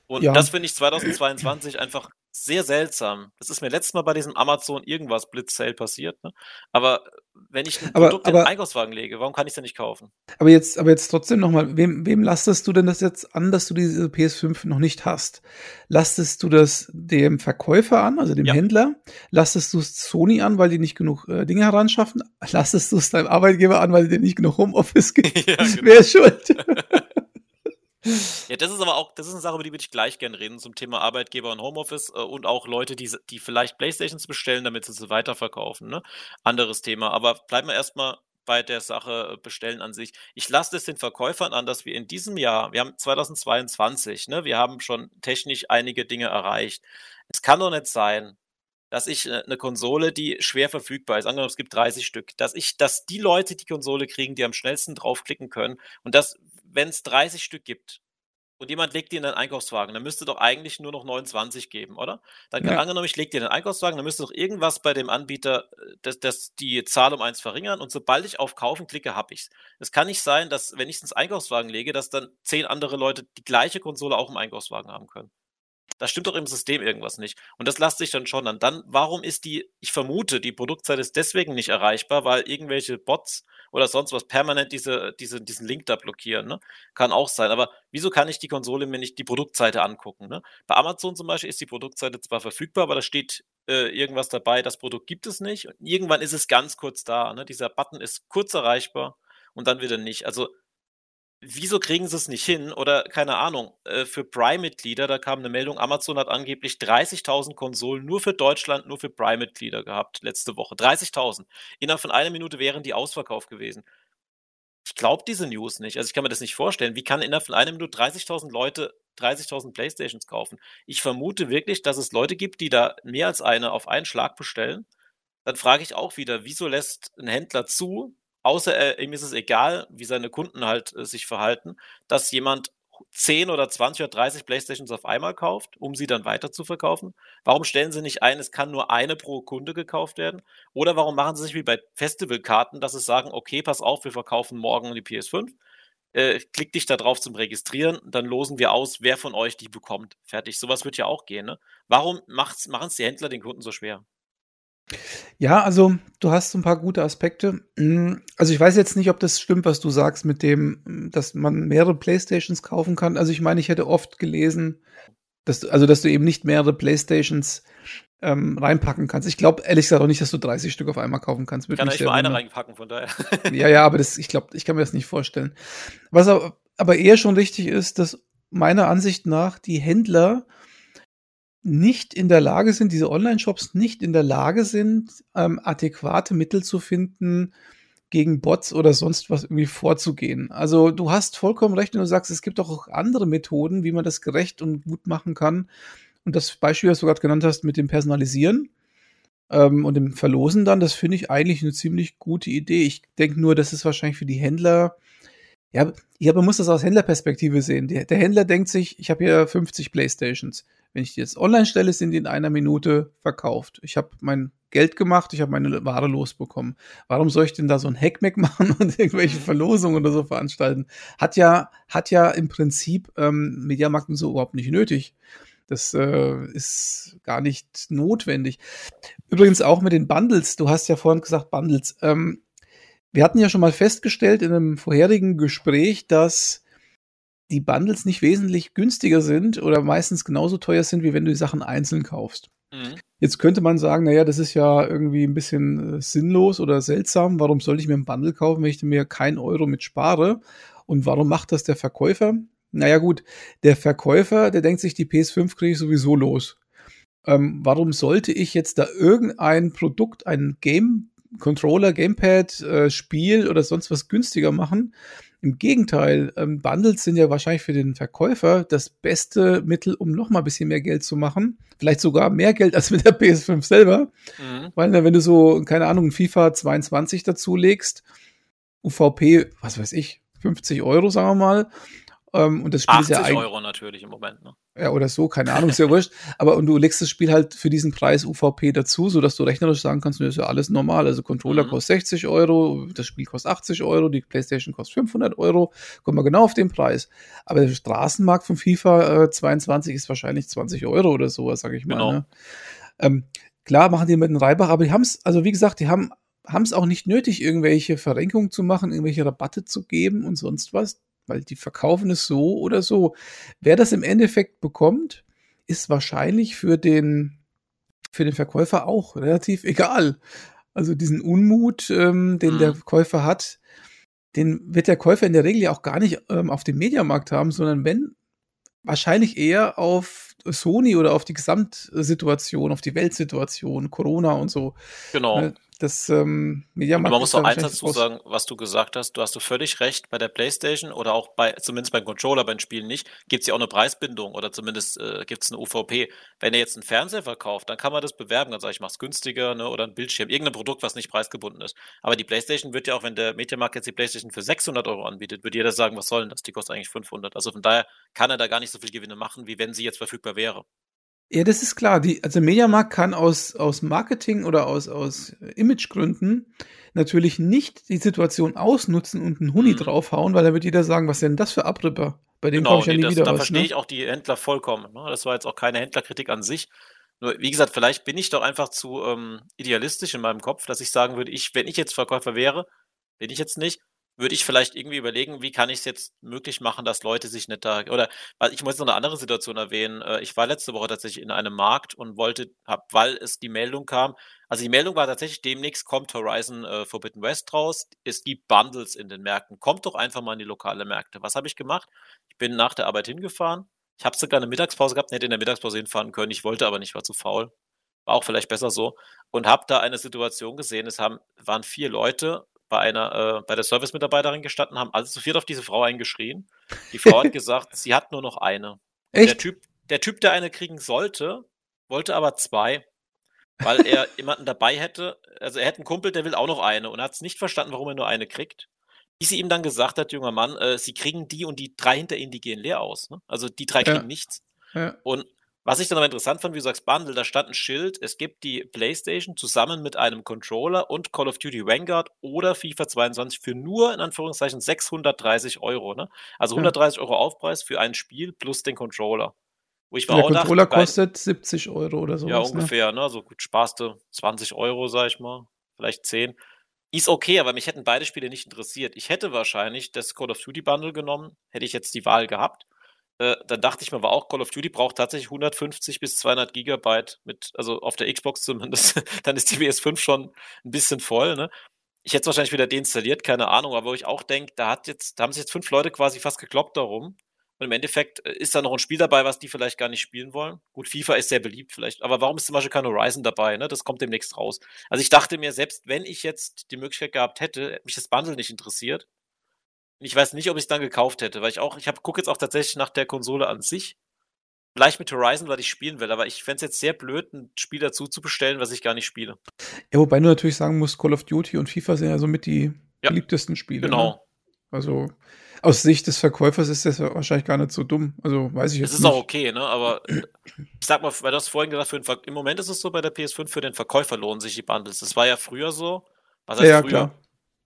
[0.07, 0.33] Und ja.
[0.33, 3.31] das finde ich 2022 einfach sehr seltsam.
[3.39, 6.23] Das ist mir letztes Mal bei diesem Amazon irgendwas Blitz-Sale passiert.
[6.25, 6.33] Ne?
[6.73, 7.03] Aber
[7.51, 9.63] wenn ich ein aber, Produkt aber, in den Einkaufswagen lege, warum kann ich es denn
[9.63, 10.11] nicht kaufen?
[10.39, 13.67] Aber jetzt, aber jetzt trotzdem nochmal, wem, wem lastest du denn das jetzt an, dass
[13.69, 15.43] du diese PS5 noch nicht hast?
[15.89, 18.55] Lastest du das dem Verkäufer an, also dem ja.
[18.55, 18.95] Händler?
[19.31, 22.23] Lastest du es Sony an, weil die nicht genug äh, Dinge heranschaffen?
[22.51, 25.37] Lastest du es deinem Arbeitgeber an, weil die dir nicht genug Homeoffice gibt?
[25.49, 25.77] ja, genau.
[25.83, 26.57] Wer ist schuld?
[28.05, 30.39] Ja, das ist aber auch, das ist eine Sache, über die würde ich gleich gerne
[30.39, 34.65] reden, zum Thema Arbeitgeber und Homeoffice äh, und auch Leute, die, die vielleicht Playstations bestellen,
[34.65, 35.89] damit sie sie weiterverkaufen.
[35.89, 36.03] Ne?
[36.43, 37.11] Anderes Thema.
[37.11, 40.13] Aber bleiben wir erstmal bei der Sache äh, bestellen an sich.
[40.35, 44.45] Ich lasse es den Verkäufern an, dass wir in diesem Jahr, wir haben 2022, ne,
[44.45, 46.83] wir haben schon technisch einige Dinge erreicht.
[47.29, 48.37] Es kann doch nicht sein,
[48.91, 52.55] dass ich eine äh, Konsole, die schwer verfügbar ist, angenommen es gibt 30 Stück, dass
[52.55, 56.37] ich, dass die Leute die Konsole kriegen, die am schnellsten draufklicken können und dass
[56.73, 58.01] wenn es 30 Stück gibt
[58.59, 61.97] und jemand legt dir in den Einkaufswagen, dann müsste doch eigentlich nur noch 29 geben,
[61.97, 62.23] oder?
[62.51, 62.81] Dann kann ja.
[62.81, 65.97] angenommen, ich lege dir in den Einkaufswagen, dann müsste doch irgendwas bei dem Anbieter äh,
[66.03, 69.51] das, das die Zahl um eins verringern und sobald ich auf Kaufen klicke, habe ich's.
[69.81, 72.97] Es kann nicht sein, dass, wenn ich es ins Einkaufswagen lege, dass dann zehn andere
[72.97, 75.31] Leute die gleiche Konsole auch im Einkaufswagen haben können.
[76.03, 77.39] Da stimmt doch im System irgendwas nicht.
[77.59, 78.59] Und das lasst sich dann schon an.
[78.59, 83.45] Dann, warum ist die, ich vermute, die Produktseite ist deswegen nicht erreichbar, weil irgendwelche Bots
[83.71, 86.49] oder sonst was permanent diese, diese, diesen Link da blockieren.
[86.49, 86.59] Ne?
[86.95, 87.53] Kann auch sein.
[87.53, 90.27] Aber wieso kann ich die Konsole mir nicht die Produktseite angucken?
[90.27, 90.43] Ne?
[90.67, 94.61] Bei Amazon zum Beispiel ist die Produktseite zwar verfügbar, aber da steht äh, irgendwas dabei,
[94.61, 95.69] das Produkt gibt es nicht.
[95.69, 97.33] Und irgendwann ist es ganz kurz da.
[97.33, 97.45] Ne?
[97.45, 99.21] Dieser Button ist kurz erreichbar
[99.55, 100.27] und dann wieder nicht.
[100.27, 100.49] Also
[101.43, 102.73] wieso kriegen sie es nicht hin?
[102.73, 108.05] Oder keine Ahnung, äh, für Prime-Mitglieder, da kam eine Meldung, Amazon hat angeblich 30.000 Konsolen
[108.07, 110.77] nur für Deutschland, nur für Prime-Mitglieder gehabt letzte Woche.
[110.77, 111.47] 30.000.
[111.81, 113.85] Innerhalb von einer Minute wären die ausverkauft gewesen.
[114.87, 115.97] Ich glaube diese News nicht.
[115.99, 116.97] Also ich kann mir das nicht vorstellen.
[116.97, 120.59] Wie kann innerhalb von einer Minute 30.000 Leute 30.000 Playstations kaufen?
[120.87, 124.37] Ich vermute wirklich, dass es Leute gibt, die da mehr als eine auf einen Schlag
[124.37, 124.87] bestellen.
[125.45, 129.33] Dann frage ich auch wieder, wieso lässt ein Händler zu, außer er, ihm ist es
[129.33, 131.77] egal, wie seine Kunden halt äh, sich verhalten,
[132.09, 132.73] dass jemand
[133.11, 137.15] 10 oder 20 oder 30 Playstations auf einmal kauft, um sie dann weiter zu verkaufen?
[137.45, 140.43] Warum stellen sie nicht ein, es kann nur eine pro Kunde gekauft werden?
[140.73, 144.13] Oder warum machen sie sich wie bei Festivalkarten, dass sie sagen, okay, pass auf, wir
[144.13, 145.53] verkaufen morgen die PS5,
[146.13, 149.69] äh, klick dich da drauf zum Registrieren, dann losen wir aus, wer von euch die
[149.69, 150.17] bekommt.
[150.25, 150.59] Fertig.
[150.59, 151.47] Sowas wird ja auch gehen.
[151.47, 151.59] Ne?
[151.89, 152.55] Warum machen
[152.87, 154.05] es die Händler den Kunden so schwer?
[155.39, 157.61] Ja, also du hast ein paar gute Aspekte.
[157.77, 161.35] Hm, also ich weiß jetzt nicht, ob das stimmt, was du sagst mit dem, dass
[161.35, 163.17] man mehrere Playstations kaufen kann.
[163.17, 164.83] Also ich meine, ich hätte oft gelesen,
[165.45, 167.63] dass du, also dass du eben nicht mehrere Playstations
[168.23, 169.27] ähm, reinpacken kannst.
[169.27, 171.69] Ich glaube ehrlich gesagt auch nicht, dass du 30 Stück auf einmal kaufen kannst.
[171.69, 173.09] Ich kann nicht mal eine reinpacken, von daher.
[173.53, 175.55] ja, ja, aber das, ich glaube, ich kann mir das nicht vorstellen.
[176.11, 180.47] Was aber, aber eher schon richtig ist, dass meiner Ansicht nach die Händler
[181.63, 186.63] nicht in der Lage sind, diese Online-Shops nicht in der Lage sind, ähm, adäquate Mittel
[186.63, 187.53] zu finden,
[188.11, 190.51] gegen Bots oder sonst was irgendwie vorzugehen.
[190.51, 194.05] Also du hast vollkommen recht, wenn du sagst, es gibt auch andere Methoden, wie man
[194.05, 195.71] das gerecht und gut machen kann.
[196.27, 198.69] Und das Beispiel, was du gerade genannt hast, mit dem Personalisieren
[199.51, 202.83] ähm, und dem Verlosen dann, das finde ich eigentlich eine ziemlich gute Idee.
[202.83, 204.97] Ich denke nur, das ist wahrscheinlich für die Händler
[205.73, 207.89] ja, ja, man muss das aus Händlerperspektive sehen.
[207.89, 210.67] Der, der Händler denkt sich, ich habe hier 50 Playstations.
[210.93, 213.81] Wenn ich die jetzt online stelle, sind die in einer Minute verkauft.
[213.83, 216.77] Ich habe mein Geld gemacht, ich habe meine Ware losbekommen.
[217.09, 219.39] Warum soll ich denn da so ein Hackmack machen und irgendwelche.
[219.39, 220.87] Verlosungen oder so veranstalten?
[221.19, 225.15] Hat ja, hat ja im Prinzip ähm, Mediamarkt so überhaupt nicht nötig.
[225.67, 228.59] Das äh, ist gar nicht notwendig.
[229.29, 230.57] Übrigens auch mit den Bundles.
[230.57, 231.97] Du hast ja vorhin gesagt Bundles.
[232.03, 232.43] Ähm,
[233.13, 236.62] wir hatten ja schon mal festgestellt in einem vorherigen Gespräch, dass
[237.53, 241.37] die Bundles nicht wesentlich günstiger sind oder meistens genauso teuer sind, wie wenn du die
[241.37, 242.51] Sachen einzeln kaufst.
[242.73, 242.97] Mhm.
[243.21, 247.39] Jetzt könnte man sagen, naja, das ist ja irgendwie ein bisschen äh, sinnlos oder seltsam.
[247.39, 250.41] Warum sollte ich mir ein Bundle kaufen, wenn ich mir keinen Euro mit spare?
[250.87, 252.35] Und warum macht das der Verkäufer?
[252.73, 253.23] Naja gut,
[253.63, 256.57] der Verkäufer, der denkt sich, die PS5 kriege ich sowieso los.
[257.25, 263.63] Ähm, warum sollte ich jetzt da irgendein Produkt, ein Game Controller, Gamepad, äh, Spiel oder
[263.63, 264.95] sonst was günstiger machen.
[265.45, 270.31] Im Gegenteil, ähm, Bundles sind ja wahrscheinlich für den Verkäufer das beste Mittel, um noch
[270.31, 271.59] mal ein bisschen mehr Geld zu machen.
[271.79, 274.13] Vielleicht sogar mehr Geld als mit der PS5 selber.
[274.39, 274.71] Mhm.
[274.77, 278.05] Weil, wenn du so, keine Ahnung, FIFA 22 dazulegst,
[278.85, 281.69] UVP, was weiß ich, 50 Euro, sagen wir mal,
[282.35, 284.55] ähm, und das Spiel 80 ist ja 80 Euro natürlich im Moment, ne?
[284.79, 286.13] Ja, oder so, keine Ahnung, ist ja wurscht.
[286.39, 289.83] Aber und du legst das Spiel halt für diesen Preis UVP dazu, sodass du rechnerisch
[289.83, 291.07] sagen kannst, das ist ja alles normal.
[291.07, 291.69] Also Controller mhm.
[291.69, 295.73] kostet 60 Euro, das Spiel kostet 80 Euro, die Playstation kostet 500 Euro,
[296.05, 297.11] kommen wir genau auf den Preis.
[297.45, 301.85] Aber der Straßenmarkt von FIFA äh, 22 ist wahrscheinlich 20 Euro oder sowas, sag ich
[301.85, 301.97] mal.
[301.97, 302.13] Genau.
[302.13, 302.27] Ne?
[302.99, 303.25] Ähm,
[303.65, 306.11] klar machen die mit einem Reibach, aber die haben es, also wie gesagt, die haben
[306.45, 310.73] haben es auch nicht nötig, irgendwelche Verrenkungen zu machen, irgendwelche Rabatte zu geben und sonst
[310.73, 313.15] was weil die verkaufen es so oder so.
[313.61, 315.25] Wer das im Endeffekt bekommt,
[315.67, 317.39] ist wahrscheinlich für den,
[318.11, 320.19] für den Verkäufer auch relativ egal.
[320.75, 322.59] Also diesen Unmut, ähm, den mhm.
[322.59, 323.61] der Käufer hat,
[324.37, 327.33] den wird der Käufer in der Regel ja auch gar nicht ähm, auf dem Mediamarkt
[327.33, 328.15] haben, sondern wenn
[328.83, 334.75] wahrscheinlich eher auf Sony oder auf die Gesamtsituation, auf die Weltsituation, Corona und so.
[335.13, 335.53] Genau.
[335.83, 337.11] Das ähm, Mediamarkt.
[337.11, 339.15] man muss auch eins dazu sagen, was du gesagt hast.
[339.15, 340.11] Du hast du völlig recht.
[340.11, 343.55] Bei der PlayStation oder auch bei, zumindest beim Controller, beim Spielen nicht, gibt es ja
[343.55, 346.09] auch eine Preisbindung oder zumindest äh, gibt es eine UVP.
[346.39, 348.53] Wenn er jetzt einen Fernseher verkauft, dann kann man das bewerben.
[348.53, 351.75] Dann sage ich, mach's günstiger ne, oder ein Bildschirm, irgendein Produkt, was nicht preisgebunden ist.
[352.01, 355.05] Aber die PlayStation wird ja auch, wenn der Mediamarkt jetzt die PlayStation für 600 Euro
[355.05, 356.45] anbietet, wird jeder sagen, was soll denn das?
[356.45, 357.35] Die kostet eigentlich 500.
[357.35, 359.83] Also von daher kann er da gar nicht so viel Gewinne machen, wie wenn sie
[359.83, 360.65] jetzt verfügbar wäre.
[361.35, 362.01] Ja, das ist klar.
[362.01, 366.55] Die, also Mediamarkt kann aus, aus Marketing oder aus, aus Imagegründen
[366.93, 369.77] natürlich nicht die Situation ausnutzen und einen Huni mhm.
[369.77, 372.21] draufhauen, weil da wird jeder sagen, was denn das für Abripper?
[372.43, 373.65] Bei dem genau, ich ja nie das, wieder Da verstehe ne?
[373.65, 374.93] ich auch die Händler vollkommen.
[374.93, 375.07] Ne?
[375.09, 376.69] Das war jetzt auch keine Händlerkritik an sich.
[377.21, 380.83] Nur, wie gesagt, vielleicht bin ich doch einfach zu ähm, idealistisch in meinem Kopf, dass
[380.83, 382.67] ich sagen würde, ich, wenn ich jetzt Verkäufer wäre,
[383.19, 383.81] bin ich jetzt nicht,
[384.17, 387.49] würde ich vielleicht irgendwie überlegen, wie kann ich es jetzt möglich machen, dass Leute sich
[387.49, 388.09] nicht da oder
[388.51, 390.03] ich muss noch eine andere Situation erwähnen.
[390.03, 393.49] Äh, ich war letzte Woche tatsächlich in einem Markt und wollte, hab, weil es die
[393.49, 394.15] Meldung kam,
[394.53, 397.89] also die Meldung war tatsächlich, demnächst kommt Horizon äh, Forbidden West raus.
[398.05, 399.59] Es gibt Bundles in den Märkten.
[399.59, 401.23] Kommt doch einfach mal in die lokale Märkte.
[401.23, 401.89] Was habe ich gemacht?
[402.29, 403.71] Ich bin nach der Arbeit hingefahren.
[403.99, 406.31] Ich habe sogar eine Mittagspause gehabt, hätte in der Mittagspause hinfahren können.
[406.31, 407.51] Ich wollte aber nicht, war zu faul.
[408.05, 408.95] War auch vielleicht besser so.
[409.31, 410.87] Und habe da eine Situation gesehen.
[410.87, 415.21] Es haben, waren vier Leute bei einer, äh, bei der Service-Mitarbeiterin gestanden, haben alle zu
[415.21, 416.49] viert auf diese Frau eingeschrien.
[416.95, 418.81] Die Frau hat gesagt, sie hat nur noch eine.
[419.13, 419.29] Echt?
[419.29, 421.45] Der Typ, der Typ, der eine kriegen sollte,
[421.89, 422.87] wollte aber zwei,
[423.59, 425.21] weil er jemanden dabei hätte.
[425.39, 427.75] Also er hätte einen Kumpel, der will auch noch eine und hat es nicht verstanden,
[427.75, 428.71] warum er nur eine kriegt.
[429.19, 431.99] Wie sie ihm dann gesagt hat, junger Mann, äh, sie kriegen die und die drei
[431.99, 433.11] hinter ihnen, die gehen leer aus.
[433.11, 433.19] Ne?
[433.27, 434.03] Also die drei kriegen ja.
[434.03, 434.43] nichts.
[434.73, 434.97] Ja.
[435.03, 435.27] Und
[435.65, 438.19] was ich dann aber interessant fand, wie du sagst, Bundle, da stand ein Schild, es
[438.19, 443.39] gibt die PlayStation zusammen mit einem Controller und Call of Duty Vanguard oder FIFA 22
[443.39, 445.95] für nur, in Anführungszeichen, 630 Euro.
[445.95, 446.09] Ne?
[446.39, 447.03] Also 130 ja.
[447.03, 449.35] Euro Aufpreis für ein Spiel plus den Controller.
[449.91, 452.27] Wo ich Der Controller dachte, kostet 70 Euro oder so.
[452.27, 452.45] Ja, ne?
[452.45, 453.03] ungefähr, ne?
[453.03, 453.09] ne?
[453.11, 455.47] So gut, sparste 20 Euro, sag ich mal.
[455.77, 456.35] Vielleicht 10.
[456.91, 458.97] Ist okay, aber mich hätten beide Spiele nicht interessiert.
[458.97, 462.67] Ich hätte wahrscheinlich das Call of Duty Bundle genommen, hätte ich jetzt die Wahl gehabt.
[463.23, 466.53] Äh, dann dachte ich mir aber auch, Call of Duty braucht tatsächlich 150 bis 200
[466.53, 470.33] Gigabyte mit, also auf der Xbox zumindest, dann ist die PS5 schon
[470.65, 471.49] ein bisschen voll, ne?
[472.03, 475.23] Ich hätte es wahrscheinlich wieder deinstalliert, keine Ahnung, aber wo ich auch denke, da da
[475.23, 477.17] haben sich jetzt fünf Leute quasi fast gekloppt darum.
[477.59, 480.01] Und im Endeffekt äh, ist da noch ein Spiel dabei, was die vielleicht gar nicht
[480.01, 480.61] spielen wollen.
[480.73, 483.57] Gut, FIFA ist sehr beliebt vielleicht, aber warum ist zum Beispiel kein Horizon dabei?
[483.57, 483.69] Ne?
[483.69, 484.59] Das kommt demnächst raus.
[484.91, 488.09] Also ich dachte mir, selbst wenn ich jetzt die Möglichkeit gehabt hätte, hätte mich das
[488.09, 489.07] Bundle nicht interessiert.
[490.03, 492.29] Ich weiß nicht, ob ich es dann gekauft hätte, weil ich auch, ich gucke jetzt
[492.29, 493.97] auch tatsächlich nach der Konsole an sich.
[494.75, 497.51] Vielleicht mit Horizon, weil ich spielen will, aber ich fände es jetzt sehr blöd, ein
[497.57, 499.37] Spiel dazu zu bestellen, was ich gar nicht spiele.
[499.93, 502.73] Ja, wobei du natürlich sagen musst, Call of Duty und FIFA sind ja somit die
[503.03, 503.83] ja, beliebtesten Spiele.
[503.83, 504.11] Genau.
[504.11, 504.21] Ne?
[504.71, 505.09] Also
[505.61, 508.15] aus Sicht des Verkäufers ist das wahrscheinlich gar nicht so dumm.
[508.23, 508.95] Also weiß ich jetzt nicht.
[508.95, 509.61] Es ist auch okay, ne?
[509.61, 512.81] Aber ich sag mal, weil du hast vorhin gesagt, für den im Moment ist es
[512.81, 514.99] so bei der PS5, für den Verkäufer lohnen sich die Bundles.
[514.99, 516.05] Das war ja früher so.
[516.47, 516.89] Was heißt ja, früher?
[516.89, 517.19] Klar.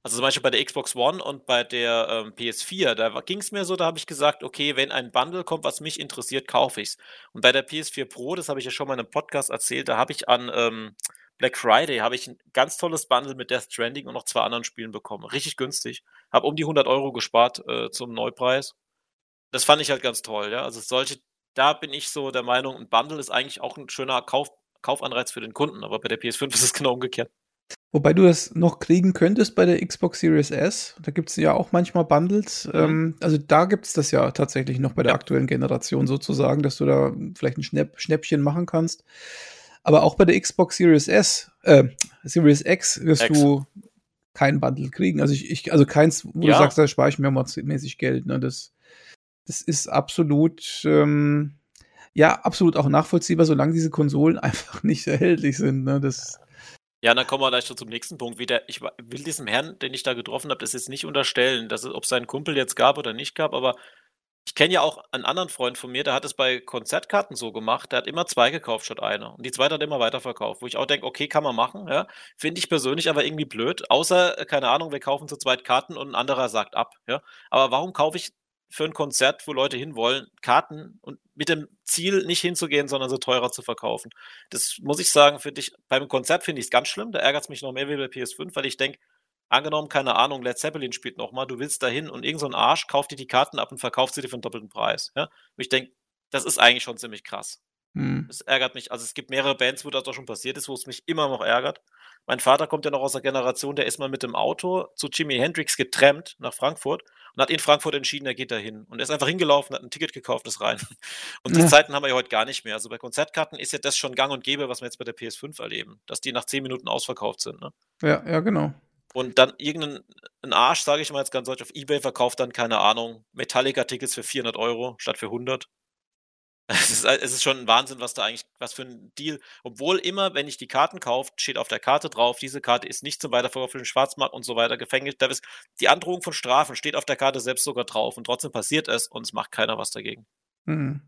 [0.07, 3.51] Also zum Beispiel bei der Xbox One und bei der ähm, PS4, da ging es
[3.51, 6.81] mir so, da habe ich gesagt, okay, wenn ein Bundle kommt, was mich interessiert, kaufe
[6.81, 6.99] ich es.
[7.33, 9.88] Und bei der PS4 Pro, das habe ich ja schon mal in einem Podcast erzählt,
[9.88, 10.95] da habe ich an ähm,
[11.38, 14.62] Black Friday habe ich ein ganz tolles Bundle mit Death Stranding und noch zwei anderen
[14.62, 15.25] Spielen bekommen.
[15.25, 16.05] Richtig günstig.
[16.31, 18.77] Habe um die 100 Euro gespart äh, zum Neupreis.
[19.51, 20.62] Das fand ich halt ganz toll, ja.
[20.62, 21.19] Also solche,
[21.55, 24.51] da bin ich so der Meinung, ein Bundle ist eigentlich auch ein schöner Kauf,
[24.83, 27.29] Kaufanreiz für den Kunden, aber bei der PS5 ist es genau umgekehrt.
[27.93, 30.97] Wobei du das noch kriegen könntest bei der Xbox Series S.
[31.01, 32.67] Da gibt es ja auch manchmal Bundles.
[32.67, 32.73] Mhm.
[32.75, 35.15] Ähm, also da gibt es das ja tatsächlich noch bei der ja.
[35.15, 39.05] aktuellen Generation sozusagen, dass du da vielleicht ein Schnäpp Schnäppchen machen kannst.
[39.83, 41.85] Aber auch bei der Xbox Series S, äh,
[42.25, 43.39] Series X wirst X.
[43.39, 43.65] du
[44.35, 45.21] kein Bundle kriegen.
[45.23, 46.53] Also ich, ich also keins, wo ja.
[46.53, 48.27] du sagst, da spare ich mir mäßig Geld.
[48.27, 48.39] Ne?
[48.39, 48.75] Das,
[49.47, 51.55] das ist absolut, ähm,
[52.13, 55.85] ja, absolut auch nachvollziehbar, solange diese Konsolen einfach nicht erhältlich sind.
[55.85, 55.99] Ne?
[55.99, 56.41] Das
[57.03, 58.39] ja, dann kommen wir gleich schon zum nächsten Punkt.
[58.39, 61.85] Wieder, ich will diesem Herrn, den ich da getroffen habe, das jetzt nicht unterstellen, dass
[61.85, 63.77] es, ob es seinen Kumpel jetzt gab oder nicht gab, aber
[64.47, 67.53] ich kenne ja auch einen anderen Freund von mir, der hat es bei Konzertkarten so
[67.53, 69.33] gemacht, der hat immer zwei gekauft statt eine.
[69.33, 72.07] Und die zweite hat immer weiterverkauft, wo ich auch denke, okay, kann man machen, ja.
[72.37, 73.91] Finde ich persönlich aber irgendwie blöd.
[73.91, 77.23] Außer, äh, keine Ahnung, wir kaufen zu zweit Karten und ein anderer sagt ab, ja.
[77.51, 78.33] Aber warum kaufe ich
[78.69, 83.19] für ein Konzert, wo Leute hinwollen, Karten und mit dem Ziel nicht hinzugehen, sondern so
[83.19, 84.11] teurer zu verkaufen.
[84.51, 87.13] Das muss ich sagen, für dich, beim Konzert finde ich es ganz schlimm.
[87.13, 88.99] Da ärgert es mich noch mehr wie bei PS5, weil ich denke,
[89.49, 93.13] angenommen, keine Ahnung, Led Zeppelin spielt nochmal, du willst dahin und irgendein so Arsch kauft
[93.13, 95.13] dir die Karten ab und verkauft sie dir für einen doppelten Preis.
[95.15, 95.25] Ja?
[95.25, 95.93] Und ich denke,
[96.31, 97.63] das ist eigentlich schon ziemlich krass.
[97.97, 98.27] Hm.
[98.29, 98.93] Das ärgert mich.
[98.93, 101.29] Also es gibt mehrere Bands, wo das doch schon passiert ist, wo es mich immer
[101.29, 101.81] noch ärgert.
[102.27, 105.09] Mein Vater kommt ja noch aus der Generation, der ist mal mit dem Auto zu
[105.09, 107.05] Jimi Hendrix getrampt nach Frankfurt
[107.35, 108.85] und hat in Frankfurt entschieden, er geht da hin.
[108.91, 110.79] Und er ist einfach hingelaufen, hat ein Ticket gekauft, ist rein.
[111.43, 111.67] Und die ja.
[111.67, 112.75] Zeiten haben wir ja heute gar nicht mehr.
[112.75, 115.15] Also bei Konzertkarten ist ja das schon gang und gäbe, was wir jetzt bei der
[115.15, 117.61] PS5 erleben, dass die nach zehn Minuten ausverkauft sind.
[117.61, 117.73] Ne?
[118.03, 118.75] Ja, ja, genau.
[119.15, 120.03] Und dann irgendein
[120.53, 124.23] Arsch, sage ich mal jetzt ganz deutsch, auf Ebay verkauft dann, keine Ahnung, Metallica-Tickets für
[124.23, 125.69] 400 Euro statt für 100.
[126.87, 129.39] Es ist, es ist schon ein Wahnsinn, was da eigentlich, was für ein Deal.
[129.63, 133.05] Obwohl immer, wenn ich die Karten kaufe, steht auf der Karte drauf, diese Karte ist
[133.05, 135.15] nicht zum Weiterverkauf für den Schwarzmarkt und so weiter gefängnis.
[135.17, 135.45] Da ist
[135.81, 139.07] die Androhung von Strafen steht auf der Karte selbst sogar drauf und trotzdem passiert es
[139.07, 140.27] und es macht keiner was dagegen.
[140.65, 141.03] Mhm.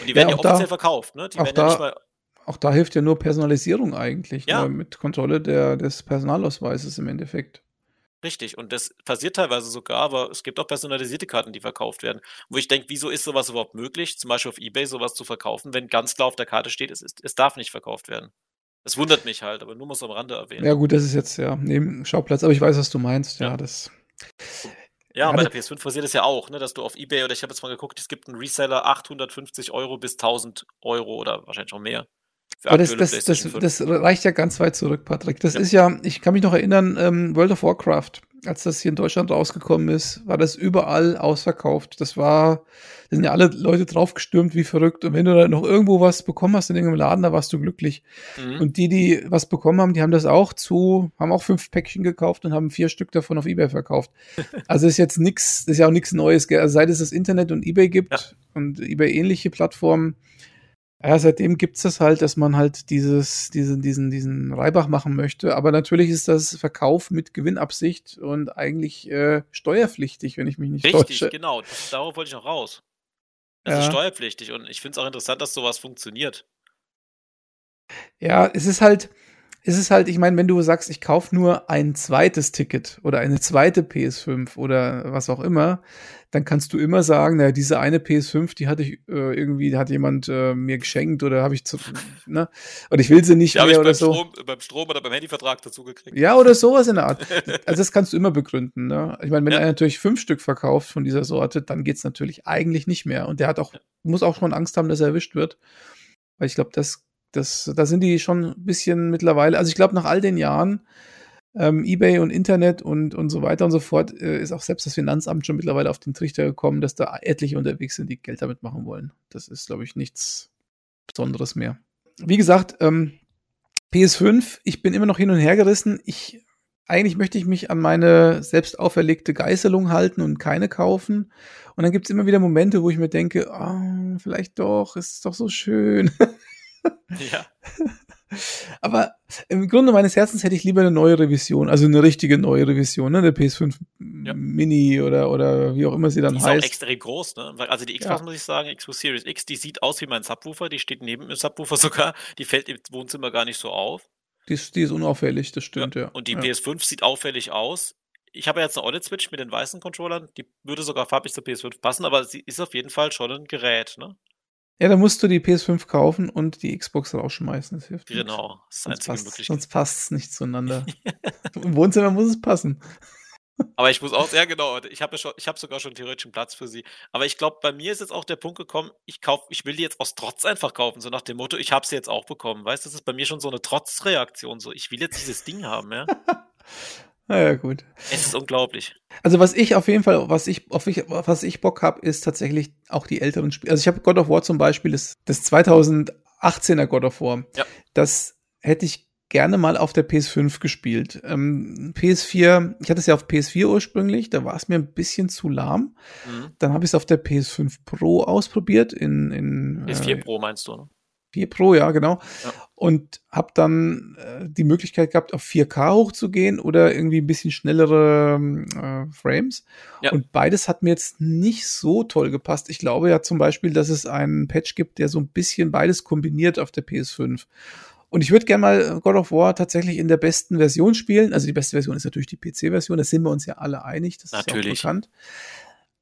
[0.00, 1.30] Und die werden ja, ja offiziell da, verkauft, ne?
[1.30, 1.96] Die werden da, ja nicht mal.
[2.44, 4.62] Auch da hilft ja nur Personalisierung eigentlich, ja.
[4.62, 4.68] Ne?
[4.68, 7.62] mit Kontrolle der, des Personalausweises im Endeffekt.
[8.24, 12.20] Richtig, und das passiert teilweise sogar, aber es gibt auch personalisierte Karten, die verkauft werden.
[12.48, 15.72] Wo ich denke, wieso ist sowas überhaupt möglich, zum Beispiel auf Ebay sowas zu verkaufen,
[15.72, 18.32] wenn ganz klar auf der Karte steht, es, ist, es darf nicht verkauft werden.
[18.82, 20.64] Das wundert mich halt, aber nur muss am Rande erwähnen.
[20.64, 23.38] Ja, gut, das ist jetzt ja neben Schauplatz, aber ich weiß, was du meinst.
[23.38, 23.56] Ja, ja.
[23.56, 23.90] das.
[25.14, 27.32] Ja, und bei der PS5 passiert es ja auch, ne, dass du auf Ebay oder
[27.32, 31.46] ich habe jetzt mal geguckt, es gibt einen Reseller 850 Euro bis 1000 Euro oder
[31.46, 32.06] wahrscheinlich auch mehr.
[32.64, 35.38] Aber das, das, das, das, reicht ja ganz weit zurück, Patrick.
[35.40, 35.60] Das ja.
[35.60, 38.96] ist ja, ich kann mich noch erinnern, ähm, World of Warcraft, als das hier in
[38.96, 42.00] Deutschland rausgekommen ist, war das überall ausverkauft.
[42.00, 42.64] Das war,
[43.10, 45.04] da sind ja alle Leute draufgestürmt wie verrückt.
[45.04, 47.60] Und wenn du da noch irgendwo was bekommen hast in irgendeinem Laden, da warst du
[47.60, 48.02] glücklich.
[48.36, 48.60] Mhm.
[48.60, 52.02] Und die, die was bekommen haben, die haben das auch zu, haben auch fünf Päckchen
[52.02, 54.10] gekauft und haben vier Stück davon auf Ebay verkauft.
[54.66, 56.48] also ist jetzt nichts, das ist ja auch nichts Neues.
[56.50, 58.20] Also seit es das Internet und Ebay gibt ja.
[58.54, 60.16] und Ebay ähnliche Plattformen,
[61.00, 65.54] ja, seitdem gibt's das halt, dass man halt dieses, diesen, diesen, diesen Reibach machen möchte.
[65.54, 70.84] Aber natürlich ist das Verkauf mit Gewinnabsicht und eigentlich äh, steuerpflichtig, wenn ich mich nicht
[70.84, 71.24] Richtig, täusche.
[71.26, 71.60] Richtig, genau.
[71.60, 72.82] Das, darauf wollte ich noch raus.
[73.62, 73.80] Das ja.
[73.80, 76.46] ist steuerpflichtig und ich finde es auch interessant, dass sowas funktioniert.
[78.18, 79.08] Ja, es ist halt,
[79.68, 83.18] es ist halt, ich meine, wenn du sagst, ich kaufe nur ein zweites Ticket oder
[83.18, 85.82] eine zweite PS5 oder was auch immer,
[86.30, 89.90] dann kannst du immer sagen, naja, diese eine PS5, die hatte ich äh, irgendwie, hat
[89.90, 91.76] jemand äh, mir geschenkt oder habe ich zu,
[92.24, 92.48] ne?
[92.88, 94.14] Und ich will sie nicht die mehr oder so.
[94.14, 96.16] Strom, beim Strom oder beim Handyvertrag dazu gekriegt.
[96.16, 97.26] Ja, oder sowas in der Art.
[97.66, 99.18] Also das kannst du immer begründen, ne?
[99.22, 99.58] Ich meine, wenn ja.
[99.58, 103.28] er natürlich fünf Stück verkauft von dieser Sorte, dann geht's natürlich eigentlich nicht mehr.
[103.28, 105.58] Und der hat auch, muss auch schon Angst haben, dass er erwischt wird.
[106.38, 109.94] Weil ich glaube, das das, da sind die schon ein bisschen mittlerweile, also ich glaube,
[109.94, 110.80] nach all den Jahren
[111.54, 114.86] ähm, Ebay und Internet und, und so weiter und so fort, äh, ist auch selbst
[114.86, 118.42] das Finanzamt schon mittlerweile auf den Trichter gekommen, dass da etliche unterwegs sind, die Geld
[118.42, 119.12] damit machen wollen.
[119.30, 120.50] Das ist, glaube ich, nichts
[121.06, 121.78] Besonderes mehr.
[122.18, 123.12] Wie gesagt, ähm,
[123.92, 126.00] PS5, ich bin immer noch hin und her gerissen.
[126.04, 126.44] Ich,
[126.86, 131.32] eigentlich möchte ich mich an meine selbst auferlegte Geißelung halten und keine kaufen.
[131.74, 135.24] Und dann gibt es immer wieder Momente, wo ich mir denke, oh, vielleicht doch, ist
[135.24, 136.10] doch so schön.
[137.30, 137.46] Ja.
[138.80, 139.14] Aber
[139.48, 143.10] im Grunde meines Herzens hätte ich lieber eine neue Revision, also eine richtige neue Revision,
[143.12, 143.18] ne?
[143.18, 143.76] Eine PS5
[144.24, 144.34] ja.
[144.34, 146.46] Mini oder, oder wie auch immer sie dann die heißt.
[146.46, 147.54] Die ist auch extrem groß, ne?
[147.68, 148.24] Also die Xbox, ja.
[148.24, 151.28] muss ich sagen, Xbox Series X, die sieht aus wie mein Subwoofer, die steht neben
[151.28, 154.08] dem Subwoofer sogar, die fällt im Wohnzimmer gar nicht so auf.
[154.48, 156.02] Die ist, die ist unauffällig, das stimmt, ja.
[156.02, 156.08] ja.
[156.08, 157.94] Und die PS5 sieht auffällig aus.
[158.32, 161.44] Ich habe ja jetzt eine OLED-Switch mit den weißen Controllern, die würde sogar farblich zur
[161.44, 164.16] PS5 passen, aber sie ist auf jeden Fall schon ein Gerät, ne?
[164.80, 167.78] Ja, dann musst du die PS5 kaufen und die Xbox rausschmeißen.
[167.78, 170.86] Das hilft genau, das ist sonst passt, Sonst passt es nicht zueinander.
[171.54, 172.80] Im Wohnzimmer muss es passen.
[173.74, 176.54] Aber ich muss auch, sehr genau, ich habe ja ich habe sogar schon theoretischen Platz
[176.54, 176.84] für sie.
[177.10, 179.74] Aber ich glaube, bei mir ist jetzt auch der Punkt gekommen, ich kauf, ich will
[179.74, 182.24] die jetzt aus Trotz einfach kaufen, so nach dem Motto, ich habe sie jetzt auch
[182.24, 182.64] bekommen.
[182.64, 185.42] Weißt du, das ist bei mir schon so eine Trotzreaktion, so ich will jetzt dieses
[185.42, 186.06] Ding haben, ja.
[187.28, 187.84] Naja, gut.
[188.10, 188.96] Es ist unglaublich.
[189.22, 192.22] Also was ich auf jeden Fall, was ich, auf ich, was ich Bock habe, ist
[192.22, 193.70] tatsächlich auch die älteren Spiele.
[193.70, 197.44] Also ich habe God of War zum Beispiel, das, das 2018er God of War.
[197.54, 197.64] Ja.
[197.92, 201.20] Das hätte ich gerne mal auf der PS5 gespielt.
[201.24, 205.28] Ähm, PS4, ich hatte es ja auf PS4 ursprünglich, da war es mir ein bisschen
[205.28, 205.96] zu lahm.
[206.26, 206.52] Mhm.
[206.58, 210.66] Dann habe ich es auf der PS5 Pro ausprobiert in, in PS4 äh, Pro meinst
[210.66, 210.88] du, ne?
[211.30, 212.20] 4 Pro, ja, genau.
[212.44, 212.52] Ja.
[212.74, 218.40] Und habe dann äh, die Möglichkeit gehabt, auf 4K hochzugehen oder irgendwie ein bisschen schnellere
[218.76, 219.64] äh, Frames.
[220.00, 220.12] Ja.
[220.12, 222.70] Und beides hat mir jetzt nicht so toll gepasst.
[222.70, 226.04] Ich glaube ja zum Beispiel, dass es einen Patch gibt, der so ein bisschen beides
[226.04, 227.46] kombiniert auf der PS5.
[228.10, 231.32] Und ich würde gerne mal God of War tatsächlich in der besten Version spielen.
[231.32, 234.18] Also die beste Version ist natürlich die PC-Version, da sind wir uns ja alle einig,
[234.18, 234.72] das natürlich.
[234.72, 235.10] ist ja auch bekannt.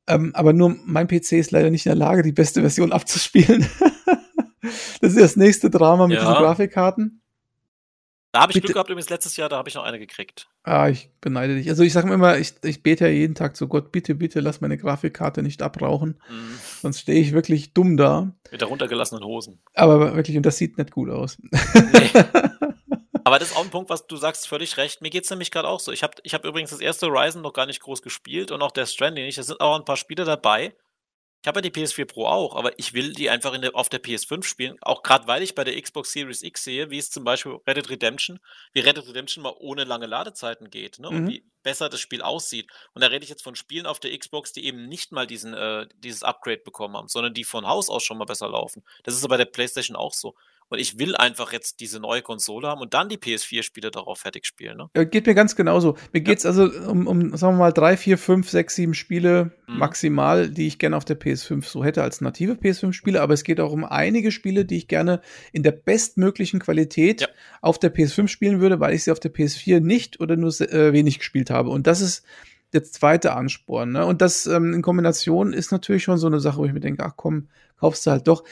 [0.09, 3.67] Ähm, aber nur mein PC ist leider nicht in der Lage, die beste Version abzuspielen.
[5.01, 6.23] Das ist das nächste Drama mit ja.
[6.23, 7.21] diesen Grafikkarten.
[8.37, 8.67] Da habe ich Bitte.
[8.67, 10.47] Glück gehabt übrigens letztes Jahr, da habe ich noch eine gekriegt.
[10.63, 11.71] Ah, ich beneide dich.
[11.71, 14.61] Also ich sage immer, ich, ich bete ja jeden Tag zu Gott, bitte, bitte lass
[14.61, 16.21] meine Grafikkarte nicht abrauchen.
[16.29, 16.59] Mhm.
[16.83, 18.35] Sonst stehe ich wirklich dumm da.
[18.51, 19.63] Mit der runtergelassenen Hosen.
[19.73, 21.39] Aber wirklich, und das sieht nicht gut aus.
[21.41, 22.11] Nee.
[23.25, 25.03] Aber das ist auch ein Punkt, was du sagst, völlig recht.
[25.03, 25.91] Mir geht es nämlich gerade auch so.
[25.91, 28.71] Ich habe ich hab übrigens das erste Horizon noch gar nicht groß gespielt und auch
[28.71, 29.39] der Stranding nicht.
[29.39, 30.75] Da sind auch ein paar Spiele dabei,
[31.47, 34.03] ich habe ja die PS4 Pro auch, aber ich will die einfach der, auf der
[34.03, 34.77] PS5 spielen.
[34.81, 37.77] Auch gerade weil ich bei der Xbox Series X sehe, wie es zum Beispiel Red
[37.77, 38.41] Dead Redemption,
[38.73, 41.09] wie Red Dead Redemption mal ohne lange Ladezeiten geht ne?
[41.09, 41.17] Mhm.
[41.17, 42.69] und wie besser das Spiel aussieht.
[42.95, 45.55] Und da rede ich jetzt von Spielen auf der Xbox, die eben nicht mal diesen,
[45.55, 48.83] äh, dieses Upgrade bekommen haben, sondern die von Haus aus schon mal besser laufen.
[49.05, 50.35] Das ist aber bei der PlayStation auch so.
[50.69, 54.47] Und ich will einfach jetzt diese neue Konsole haben und dann die PS4-Spiele darauf fertig
[54.47, 54.79] spielen.
[54.79, 55.07] Ne?
[55.07, 55.97] Geht mir ganz genauso.
[56.13, 59.53] Mir geht es also um, um, sagen wir mal, drei, vier, fünf, sechs, sieben Spiele
[59.69, 59.79] mhm.
[59.79, 63.23] maximal, die ich gerne auf der PS5 so hätte als native PS5-Spiele.
[63.23, 65.21] Aber es geht auch um einige Spiele, die ich gerne
[65.53, 67.29] in der bestmöglichen Qualität ja.
[67.61, 70.93] auf der PS5 spielen würde, weil ich sie auf der PS4 nicht oder nur äh,
[70.93, 71.71] wenig gespielt habe.
[71.71, 72.25] Und das ist
[72.73, 73.93] der zweite Ansporn.
[73.93, 74.05] Ne?
[74.05, 77.05] Und das ähm, in Kombination ist natürlich schon so eine Sache, wo ich mir denke,
[77.05, 77.49] ach komm,
[77.79, 78.43] kaufst du halt doch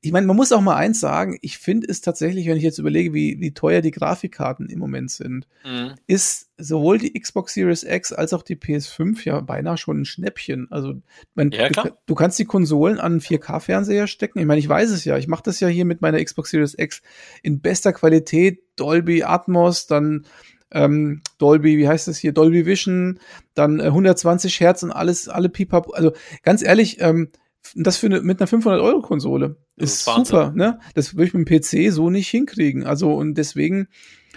[0.00, 2.78] ich meine, man muss auch mal eins sagen, ich finde es tatsächlich, wenn ich jetzt
[2.78, 5.94] überlege, wie, wie teuer die Grafikkarten im Moment sind, mhm.
[6.06, 10.70] ist sowohl die Xbox Series X als auch die PS5 ja beinahe schon ein Schnäppchen.
[10.70, 10.94] Also
[11.34, 14.38] man, ja, du, du, kannst die Konsolen an einen 4K-Fernseher stecken.
[14.38, 15.18] Ich meine, ich weiß es ja.
[15.18, 17.02] Ich mache das ja hier mit meiner Xbox Series X
[17.42, 20.26] in bester Qualität, Dolby Atmos, dann
[20.70, 23.18] ähm, Dolby, wie heißt das hier, Dolby Vision,
[23.54, 25.88] dann äh, 120 Hertz und alles, alle Pipap.
[25.92, 26.12] Also
[26.44, 27.30] ganz ehrlich, ähm,
[27.74, 30.78] das für eine, mit einer 500-Euro-Konsole ist, ist super, ne?
[30.94, 32.84] Das würde ich mit dem PC so nicht hinkriegen.
[32.84, 33.88] Also, und deswegen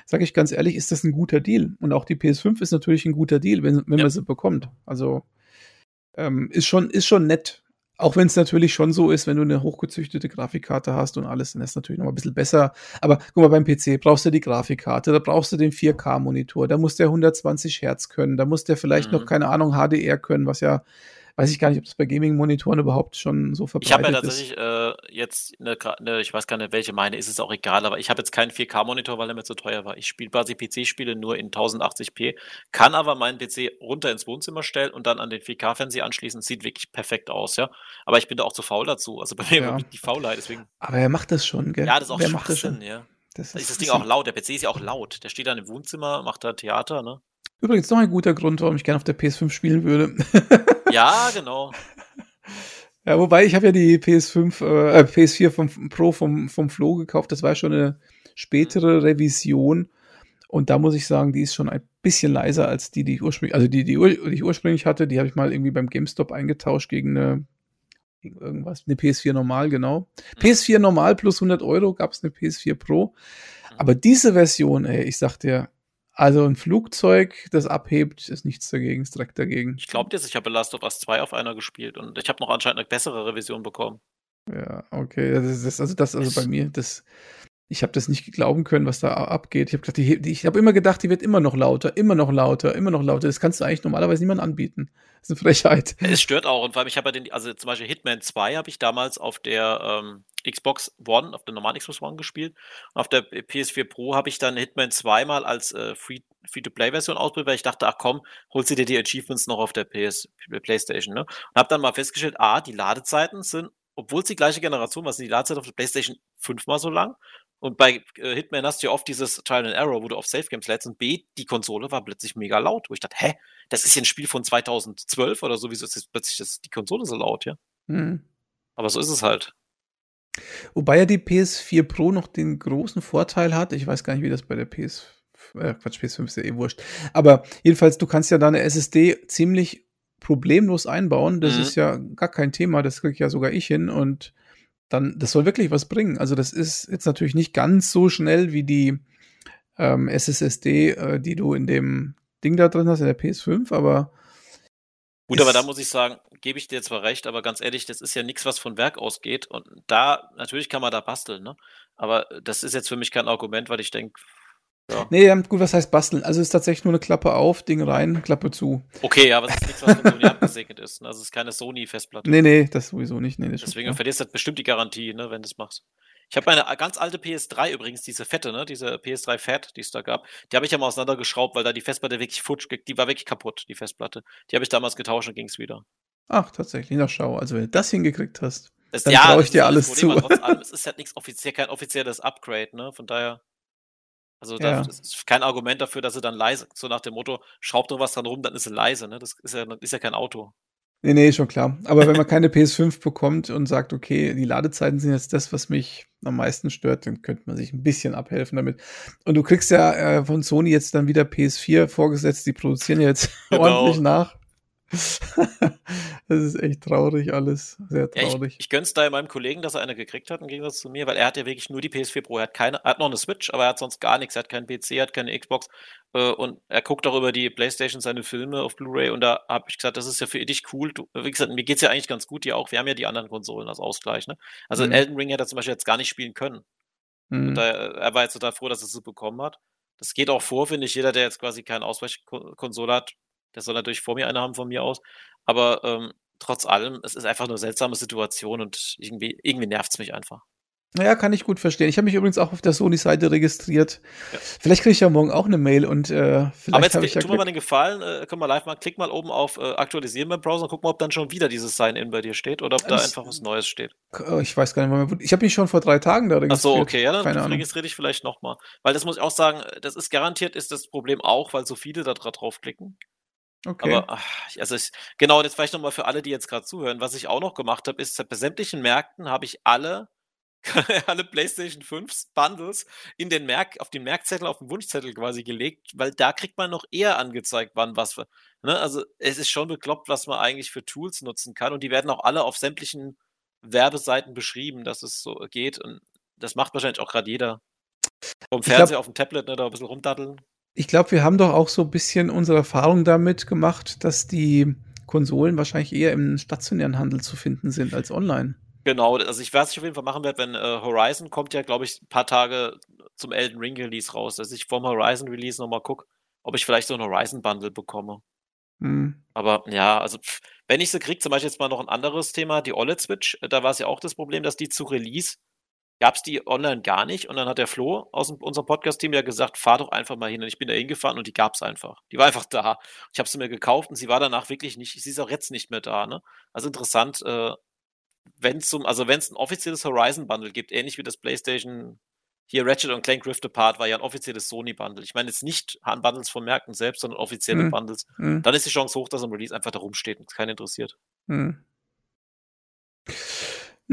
[0.06, 1.76] sage ich ganz ehrlich, ist das ein guter Deal.
[1.80, 4.06] Und auch die PS5 ist natürlich ein guter Deal, wenn, wenn ja.
[4.06, 4.70] man sie bekommt.
[4.86, 5.24] Also,
[6.16, 7.64] ähm, ist schon, ist schon nett.
[7.98, 11.54] Auch wenn es natürlich schon so ist, wenn du eine hochgezüchtete Grafikkarte hast und alles,
[11.54, 12.74] dann ist es natürlich noch mal ein bisschen besser.
[13.00, 16.80] Aber guck mal, beim PC brauchst du die Grafikkarte, da brauchst du den 4K-Monitor, da
[16.80, 19.20] muss der 120 Hertz können, da muss der vielleicht mhm.
[19.20, 20.84] noch, keine Ahnung, HDR können, was ja
[21.36, 23.90] weiß ich gar nicht, ob das bei Gaming-Monitoren überhaupt schon so verbreitet ist.
[23.90, 27.28] Ich habe ja tatsächlich äh, jetzt eine, eine, ich weiß gar nicht, welche meine, ist
[27.28, 29.98] es auch egal, aber ich habe jetzt keinen 4K-Monitor, weil er mir zu teuer war.
[29.98, 32.36] Ich spiele quasi PC-Spiele nur in 1080p,
[32.72, 36.42] kann aber meinen PC runter ins Wohnzimmer stellen und dann an den 4K-Fernseher anschließen.
[36.42, 37.70] Sieht wirklich perfekt aus, ja.
[38.06, 39.20] Aber ich bin da auch zu faul dazu.
[39.20, 39.78] Also bei mir ja.
[39.78, 40.68] die Faulheit, deswegen.
[40.80, 41.86] Aber er macht das schon, gell?
[41.86, 43.06] Ja, das ist auch Wer Schwachsinn, ja.
[43.34, 44.28] Das ist, ist das Ding auch laut.
[44.28, 45.24] Der PC ist ja auch laut.
[45.24, 47.22] Der steht dann im Wohnzimmer, macht da Theater, ne?
[47.62, 50.16] Übrigens noch ein guter Grund, warum ich gerne auf der PS5 spielen würde.
[50.92, 51.72] ja, genau.
[53.04, 57.32] Ja, wobei ich habe ja die PS5, äh, PS4 vom Pro vom, vom Flo gekauft.
[57.32, 58.00] Das war schon eine
[58.36, 59.90] spätere Revision.
[60.48, 63.24] Und da muss ich sagen, die ist schon ein bisschen leiser als die, die ich
[63.24, 66.32] ursprünglich, also die, die, die ich ursprünglich hatte, die habe ich mal irgendwie beim GameStop
[66.32, 67.46] eingetauscht gegen eine,
[68.22, 70.10] gegen irgendwas, eine PS4 normal, genau.
[70.36, 70.42] Mhm.
[70.42, 73.06] PS4 normal plus 100 Euro gab es eine PS4 Pro.
[73.06, 73.78] Mhm.
[73.78, 75.70] Aber diese Version, ey, ich sag dir,
[76.14, 79.76] also ein Flugzeug, das abhebt, ist nichts dagegen, ist direkt dagegen.
[79.78, 82.38] Ich glaube jetzt, ich habe Last of Us 2 auf einer gespielt und ich habe
[82.42, 84.02] noch anscheinend eine bessere Revision bekommen.
[84.52, 85.34] Ja, okay.
[85.34, 87.04] Das ist, also das, also bei mir, das,
[87.72, 89.70] ich habe das nicht glauben können, was da abgeht.
[89.70, 92.76] Ich habe gedacht, die, ich immer gedacht, die wird immer noch lauter, immer noch lauter,
[92.76, 93.28] immer noch lauter.
[93.28, 94.92] Das kannst du eigentlich normalerweise niemandem anbieten.
[95.22, 95.96] Das ist eine Frechheit.
[96.00, 96.66] Es stört auch.
[96.66, 99.18] Und vor allem, ich habe ja den, also zum Beispiel Hitman 2 habe ich damals
[99.18, 102.56] auf der ähm, Xbox One, auf der normalen Xbox One gespielt.
[102.94, 106.20] Und auf der PS4 Pro habe ich dann Hitman 2 mal als äh, Free,
[106.52, 108.22] Free-to-Play-Version ausprobiert, weil ich dachte, ach komm,
[108.54, 110.28] holst du dir die Achievements noch auf der PS,
[110.64, 111.16] PlayStation.
[111.16, 111.22] Ne?
[111.22, 115.14] Und habe dann mal festgestellt, ah, die Ladezeiten sind obwohl es die gleiche Generation war,
[115.14, 117.16] sind die Ladezeit auf der PlayStation fünfmal so lang
[117.62, 120.26] und bei äh, Hitman hast du ja oft dieses Trial and Error, wo du auf
[120.26, 123.36] Safe Games lädst und B, die Konsole war plötzlich mega laut, wo ich dachte, hä,
[123.70, 126.72] das ist ja ein Spiel von 2012 oder so, wieso ist jetzt plötzlich das, die
[126.72, 127.56] Konsole so laut, ja?
[127.86, 128.26] Mhm.
[128.76, 129.54] Aber so ist es halt.
[130.74, 134.30] Wobei ja die PS4 Pro noch den großen Vorteil hat, ich weiß gar nicht, wie
[134.30, 135.06] das bei der PS,
[135.54, 136.82] äh, Quatsch, PS5 ist ja eh wurscht,
[137.14, 139.86] aber jedenfalls, du kannst ja deine SSD ziemlich
[140.20, 141.62] problemlos einbauen, das mhm.
[141.62, 144.34] ist ja gar kein Thema, das kriege ja sogar ich hin und
[144.92, 146.18] dann, das soll wirklich was bringen.
[146.18, 149.00] Also das ist jetzt natürlich nicht ganz so schnell wie die
[149.78, 154.12] ähm, SSSD, äh, die du in dem Ding da drin hast, in der PS5, aber
[155.28, 158.02] Gut, aber da muss ich sagen, gebe ich dir zwar recht, aber ganz ehrlich, das
[158.02, 159.48] ist ja nichts, was von Werk ausgeht.
[159.48, 161.56] Und da, natürlich kann man da basteln, ne?
[161.96, 164.20] Aber das ist jetzt für mich kein Argument, weil ich denke,
[164.90, 165.08] ja.
[165.10, 166.24] Nee, gut, was heißt basteln?
[166.24, 168.84] Also es ist tatsächlich nur eine Klappe auf, Ding rein, Klappe zu.
[169.02, 171.02] Okay, aber es ist nichts, was von Sony abgesegnet ist.
[171.02, 171.08] Ne?
[171.08, 172.30] Also es ist keine Sony-Festplatte.
[172.30, 173.40] Nee, nee, das sowieso nicht.
[173.40, 175.86] Nee, Deswegen schon, verlierst du halt bestimmt die Garantie, ne, wenn du es machst.
[176.30, 179.92] Ich habe meine ganz alte PS3 übrigens, diese fette, ne, diese PS3 Fat, die es
[179.92, 182.98] da gab, die habe ich ja mal auseinandergeschraubt, weil da die Festplatte wirklich futsch, die
[182.98, 184.24] war wirklich kaputt, die Festplatte.
[184.50, 185.86] Die habe ich damals getauscht und ging es wieder.
[186.30, 189.50] Ach, tatsächlich, na schau, also wenn du das hingekriegt hast, das, dann ja, traue ich
[189.50, 190.12] dir alles zu.
[190.42, 193.42] Allem, es ist halt nichts offiziell, kein offizielles Upgrade, ne, von daher.
[194.42, 194.82] Also Ja.
[194.84, 198.00] das ist kein Argument dafür, dass sie dann leise, so nach dem Motto, schraubt doch
[198.00, 199.08] was dran rum, dann ist sie leise.
[199.08, 199.20] Ne?
[199.20, 200.52] Das ist ja, ist ja kein Auto.
[201.04, 201.80] Nee, nee, schon klar.
[201.86, 205.68] Aber wenn man keine PS5 bekommt und sagt, okay, die Ladezeiten sind jetzt das, was
[205.68, 208.80] mich am meisten stört, dann könnte man sich ein bisschen abhelfen damit.
[209.26, 213.08] Und du kriegst ja äh, von Sony jetzt dann wieder PS4 vorgesetzt, die produzieren ja
[213.08, 213.64] jetzt Genau.
[213.64, 214.36] ordentlich nach.
[216.28, 218.56] das ist echt traurig alles, sehr Ja, ich, traurig.
[218.60, 221.18] ich gönn's da meinem Kollegen, dass er eine gekriegt hat, im Gegensatz zu mir, weil
[221.18, 222.38] er hat ja wirklich nur die PS4 Pro.
[222.38, 224.36] Er hat keine, hat noch eine Switch, aber er hat sonst gar nichts.
[224.36, 225.68] Er hat keinen PC, er hat keine Xbox.
[226.14, 229.66] Äh, und er guckt auch über die Playstation seine Filme auf Blu-ray und da habe
[229.70, 230.92] ich gesagt, das ist ja für dich cool.
[230.94, 232.72] Du, wie gesagt, mir geht's ja eigentlich ganz gut, dir auch.
[232.72, 234.38] Wir haben ja die anderen Konsolen als Ausgleich, ne?
[234.70, 234.92] Also Mhm.
[234.92, 236.62] Elden Ring hätte er zum Beispiel jetzt gar nicht spielen können.
[237.30, 237.56] Mhm.
[237.56, 239.60] Da, er war jetzt total froh, dass er es bekommen hat.
[239.98, 240.96] Das geht auch vor, finde ich.
[240.96, 243.14] Jeder, der jetzt quasi keine Ausweichkonsole hat,
[243.56, 245.02] der soll natürlich vor mir eine haben von mir aus.
[245.46, 250.00] Aber ähm, trotz allem, es ist einfach eine seltsame Situation und irgendwie, irgendwie nervt es
[250.00, 250.42] mich einfach.
[250.98, 251.88] Ja, kann ich gut verstehen.
[251.88, 254.02] Ich habe mich übrigens auch auf der Sony-Seite registriert.
[254.34, 254.40] Ja.
[254.60, 257.22] Vielleicht kriege ich ja morgen auch eine Mail und äh, vielleicht Aber jetzt ich ja
[257.22, 259.62] tu mir mal den Gefallen, äh, können wir live mal, klick mal oben auf äh,
[259.76, 262.62] Aktualisieren beim Browser und guck mal, ob dann schon wieder dieses Sign-In bei dir steht
[262.62, 263.94] oder ob da Das- einfach was Neues steht.
[264.30, 265.18] Oh, Ich weiß gar nicht mehr.
[265.22, 266.76] Ich habe mich schon vor drei Tagen da Ach registriert.
[266.76, 268.58] so, okay, ja, dann Keine registriere dich vielleicht nochmal.
[268.84, 271.76] Weil das muss ich auch sagen, das ist garantiert, ist das Problem auch, weil so
[271.76, 272.98] viele da dra- draufklicken.
[273.66, 273.94] Okay.
[273.94, 277.14] Aber ach, also ich, genau, jetzt vielleicht nochmal für alle, die jetzt gerade zuhören, was
[277.14, 280.10] ich auch noch gemacht habe, ist bei sämtlichen Märkten habe ich alle,
[281.08, 282.86] alle PlayStation 5 Bundles
[283.18, 286.72] in den Merk, auf den Merkzettel, auf den Wunschzettel quasi gelegt, weil da kriegt man
[286.72, 288.28] noch eher angezeigt, wann was für.
[288.64, 288.80] Ne?
[288.80, 291.74] Also es ist schon bekloppt, was man eigentlich für Tools nutzen kann.
[291.74, 293.18] Und die werden auch alle auf sämtlichen
[293.62, 295.80] Werbeseiten beschrieben, dass es so geht.
[295.80, 296.02] Und
[296.38, 297.62] das macht wahrscheinlich auch gerade jeder.
[298.52, 300.42] Vom Ich glaub- Fernseher auf dem Tablet, ne, da ein bisschen rumdaddeln.
[300.74, 304.76] Ich glaube, wir haben doch auch so ein bisschen unsere Erfahrung damit gemacht, dass die
[305.06, 308.56] Konsolen wahrscheinlich eher im stationären Handel zu finden sind als online.
[308.84, 311.54] Genau, also ich weiß, was ich auf jeden Fall machen werde, wenn äh, Horizon kommt
[311.54, 312.80] ja, glaube ich, ein paar Tage
[313.16, 316.06] zum Elden Ring Release raus, dass ich vorm Horizon Release nochmal gucke,
[316.44, 318.22] ob ich vielleicht so ein Horizon Bundle bekomme.
[318.80, 319.24] Hm.
[319.34, 320.18] Aber ja, also
[320.68, 323.38] wenn ich sie kriege, zum Beispiel jetzt mal noch ein anderes Thema, die OLED Switch,
[323.42, 325.36] äh, da war es ja auch das Problem, dass die zu Release
[326.02, 329.14] gab es die online gar nicht und dann hat der Flo aus dem, unserem Podcast-Team
[329.14, 331.54] ja gesagt, fahr doch einfach mal hin und ich bin da hingefahren und die gab
[331.54, 332.02] es einfach.
[332.12, 332.80] Die war einfach da.
[333.14, 335.52] Ich habe sie mir gekauft und sie war danach wirklich nicht, sie ist auch jetzt
[335.52, 336.08] nicht mehr da.
[336.08, 336.24] Ne?
[336.54, 337.52] Also interessant, äh,
[338.36, 342.00] wenn es also wenn es ein offizielles Horizon Bundle gibt, ähnlich wie das PlayStation
[342.48, 345.04] hier Ratchet und Clank Rift Apart war ja ein offizielles Sony Bundle.
[345.04, 347.72] Ich meine jetzt nicht an Bundles von Märkten selbst, sondern offizielle Hm.
[347.72, 348.08] Bundles.
[348.16, 348.42] Hm.
[348.42, 350.98] Dann ist die Chance hoch, dass am Release einfach da rumsteht und es keinen interessiert.
[351.28, 351.64] Hm.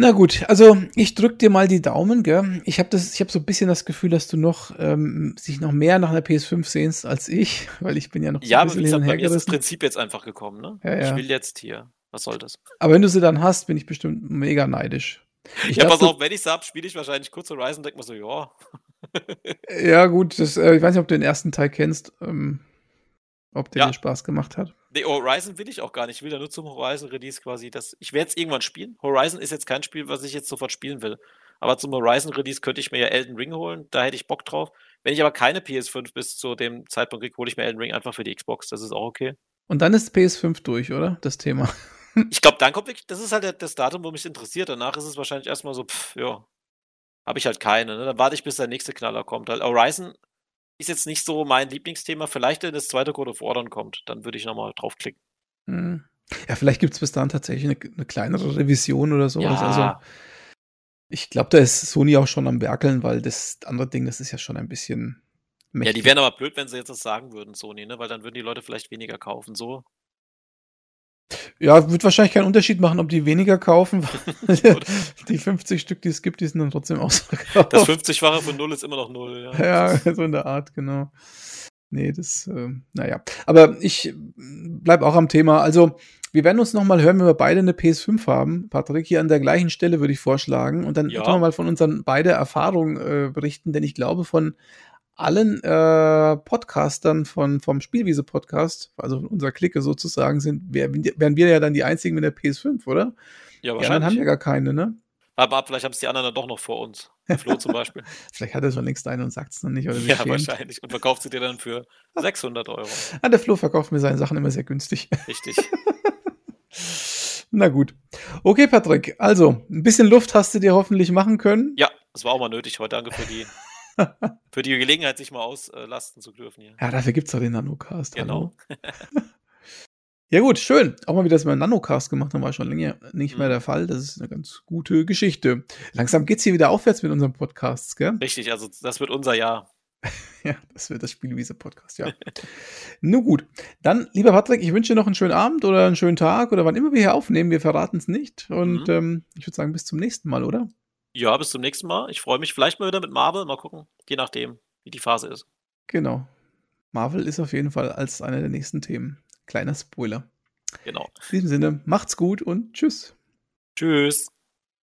[0.00, 2.62] Na gut, also ich drück dir mal die Daumen, gell?
[2.64, 5.60] Ich habe das, ich habe so ein bisschen das Gefühl, dass du noch ähm, sich
[5.60, 8.60] noch mehr nach einer PS5 sehnst als ich, weil ich bin ja noch so Ja,
[8.60, 9.44] ein aber wie bisschen gesagt, bei mir ist das.
[9.46, 10.78] Prinzip jetzt einfach gekommen, ne?
[10.84, 11.10] Ja, ja.
[11.10, 11.90] Ich will jetzt hier.
[12.12, 12.54] Was soll das?
[12.78, 15.26] Aber wenn du sie dann hast, bin ich bestimmt mega neidisch.
[15.68, 17.96] Ich ja, glaub, pass auf, wenn ich es habe, spiele ich wahrscheinlich kurz Horizon, denk
[17.96, 18.52] mir so, ja.
[19.82, 22.60] Ja, gut, das, äh, ich weiß nicht, ob du den ersten Teil kennst, ähm,
[23.58, 23.86] ob der Ja.
[23.88, 24.74] dir Spaß gemacht hat.
[24.90, 26.16] Nee, Horizon will ich auch gar nicht.
[26.16, 27.70] Ich will ja nur zum Horizon Release quasi.
[27.70, 28.96] Das, ich werde es irgendwann spielen.
[29.02, 31.18] Horizon ist jetzt kein Spiel, was ich jetzt sofort spielen will.
[31.60, 33.86] Aber zum Horizon Release könnte ich mir ja Elden Ring holen.
[33.90, 34.70] Da hätte ich Bock drauf.
[35.02, 37.92] Wenn ich aber keine PS5 bis zu dem Zeitpunkt kriege, hole ich mir Elden Ring
[37.92, 38.68] einfach für die Xbox.
[38.68, 39.34] Das ist auch okay.
[39.66, 41.18] Und dann ist PS5 durch, oder?
[41.20, 41.68] Das Thema.
[42.30, 44.68] Ich glaube, dann kommt wirklich, das ist halt das Datum, wo mich interessiert.
[44.68, 46.44] Danach ist es wahrscheinlich erstmal so, pff, ja,
[47.24, 47.96] habe ich halt keine.
[47.96, 48.04] Ne?
[48.06, 49.48] Dann warte ich, bis der nächste Knaller kommt.
[49.50, 50.14] Horizon
[50.78, 52.26] ist jetzt nicht so mein Lieblingsthema.
[52.26, 55.20] Vielleicht, wenn das zweite God of dann kommt, dann würde ich nochmal draufklicken.
[55.66, 56.04] Hm.
[56.48, 59.60] Ja, vielleicht gibt's bis dahin tatsächlich eine, eine kleinere Revision oder sowas.
[59.60, 60.00] Also, Ja,
[61.08, 64.30] ich glaube, da ist Sony auch schon am Werkeln, weil das andere Ding, das ist
[64.30, 65.22] ja schon ein bisschen
[65.72, 66.04] ja, die mächtig.
[66.04, 67.98] wären aber blöd, wenn sie jetzt das sagen würden, Sony, ne?
[67.98, 69.54] Weil dann würden die Leute vielleicht weniger kaufen.
[69.54, 69.84] So.
[71.58, 74.06] Ja, wird wahrscheinlich keinen Unterschied machen, ob die weniger kaufen.
[75.28, 77.72] die 50 Stück, die es gibt, die sind dann trotzdem ausverkauft.
[77.72, 79.50] Das 50-fache von Null ist immer noch Null.
[79.58, 81.10] Ja, Ja, so in der Art, genau.
[81.90, 83.22] Nee, das, äh, naja.
[83.46, 85.60] Aber ich bleib auch am Thema.
[85.62, 85.98] Also,
[86.32, 88.68] wir werden uns noch mal hören, wenn wir beide eine PS5 haben.
[88.68, 90.84] Patrick, hier an der gleichen Stelle würde ich vorschlagen.
[90.84, 91.22] Und dann Ja.
[91.22, 94.54] können wir mal von unseren beide Erfahrungen äh, berichten, denn ich glaube, von
[95.18, 101.48] allen äh, Podcastern von, vom Spielwiese-Podcast, also von unserer Clique sozusagen, sind, wär, wären wir
[101.48, 103.14] ja dann die einzigen mit der PS5, oder?
[103.62, 104.18] ja, Ja, dann haben wahrscheinlich.
[104.18, 104.94] wir gar keine, ne?
[105.36, 107.10] aber ab, vielleicht haben es die anderen dann doch noch vor uns.
[107.28, 108.02] Der Flo zum Beispiel.
[108.32, 109.86] Vielleicht hat er schon längst eine und sagt es noch nicht.
[109.86, 110.30] Oder ja, schämt.
[110.30, 110.82] wahrscheinlich.
[110.82, 111.84] Und verkauft sie dir dann für
[112.16, 112.88] 600 Euro.
[113.22, 115.10] Ah, der Flo verkauft mir seine Sachen immer sehr günstig.
[115.28, 115.56] Richtig.
[117.50, 117.94] Na gut.
[118.42, 119.14] Okay, Patrick.
[119.18, 121.74] Also, ein bisschen Luft hast du dir hoffentlich machen können.
[121.76, 122.96] Ja, das war auch mal nötig heute.
[122.96, 123.46] Danke für die,
[124.52, 126.76] für die Gelegenheit, sich mal auslasten zu dürfen hier.
[126.80, 128.14] Ja, dafür gibt's doch den Nanocast.
[128.14, 128.52] Genau.
[130.30, 130.94] Ja gut, schön.
[131.06, 133.52] Auch mal wieder, dass wir einen Nanocast gemacht haben, war schon länger nicht mehr Mhm.
[133.52, 133.86] der Fall.
[133.86, 135.64] Das ist eine ganz gute Geschichte.
[135.94, 138.18] Langsam geht's hier wieder aufwärts mit unseren Podcasts, gell?
[138.20, 139.70] Richtig, also das wird unser Jahr.
[140.44, 142.12] ja, das wird das Spielwiese-Podcast, ja.
[143.00, 143.46] Nun gut.
[143.80, 146.66] Dann, lieber Patrick, ich wünsche dir noch einen schönen Abend oder einen schönen Tag oder
[146.66, 147.50] wann immer wir hier aufnehmen.
[147.50, 148.50] Wir verraten es nicht.
[148.50, 148.94] Und mhm.
[148.94, 150.68] ähm, ich würde sagen, bis zum nächsten Mal, oder?
[151.12, 152.10] Ja, bis zum nächsten Mal.
[152.10, 153.44] Ich freue mich vielleicht mal wieder mit Marvel.
[153.44, 155.46] Mal gucken, je nachdem, wie die Phase ist.
[155.86, 156.26] Genau.
[156.92, 159.22] Marvel ist auf jeden Fall als einer der nächsten Themen.
[159.46, 160.30] Kleiner Spoiler.
[160.84, 161.08] Genau.
[161.30, 163.16] In diesem Sinne, macht's gut und tschüss.
[163.74, 164.28] Tschüss.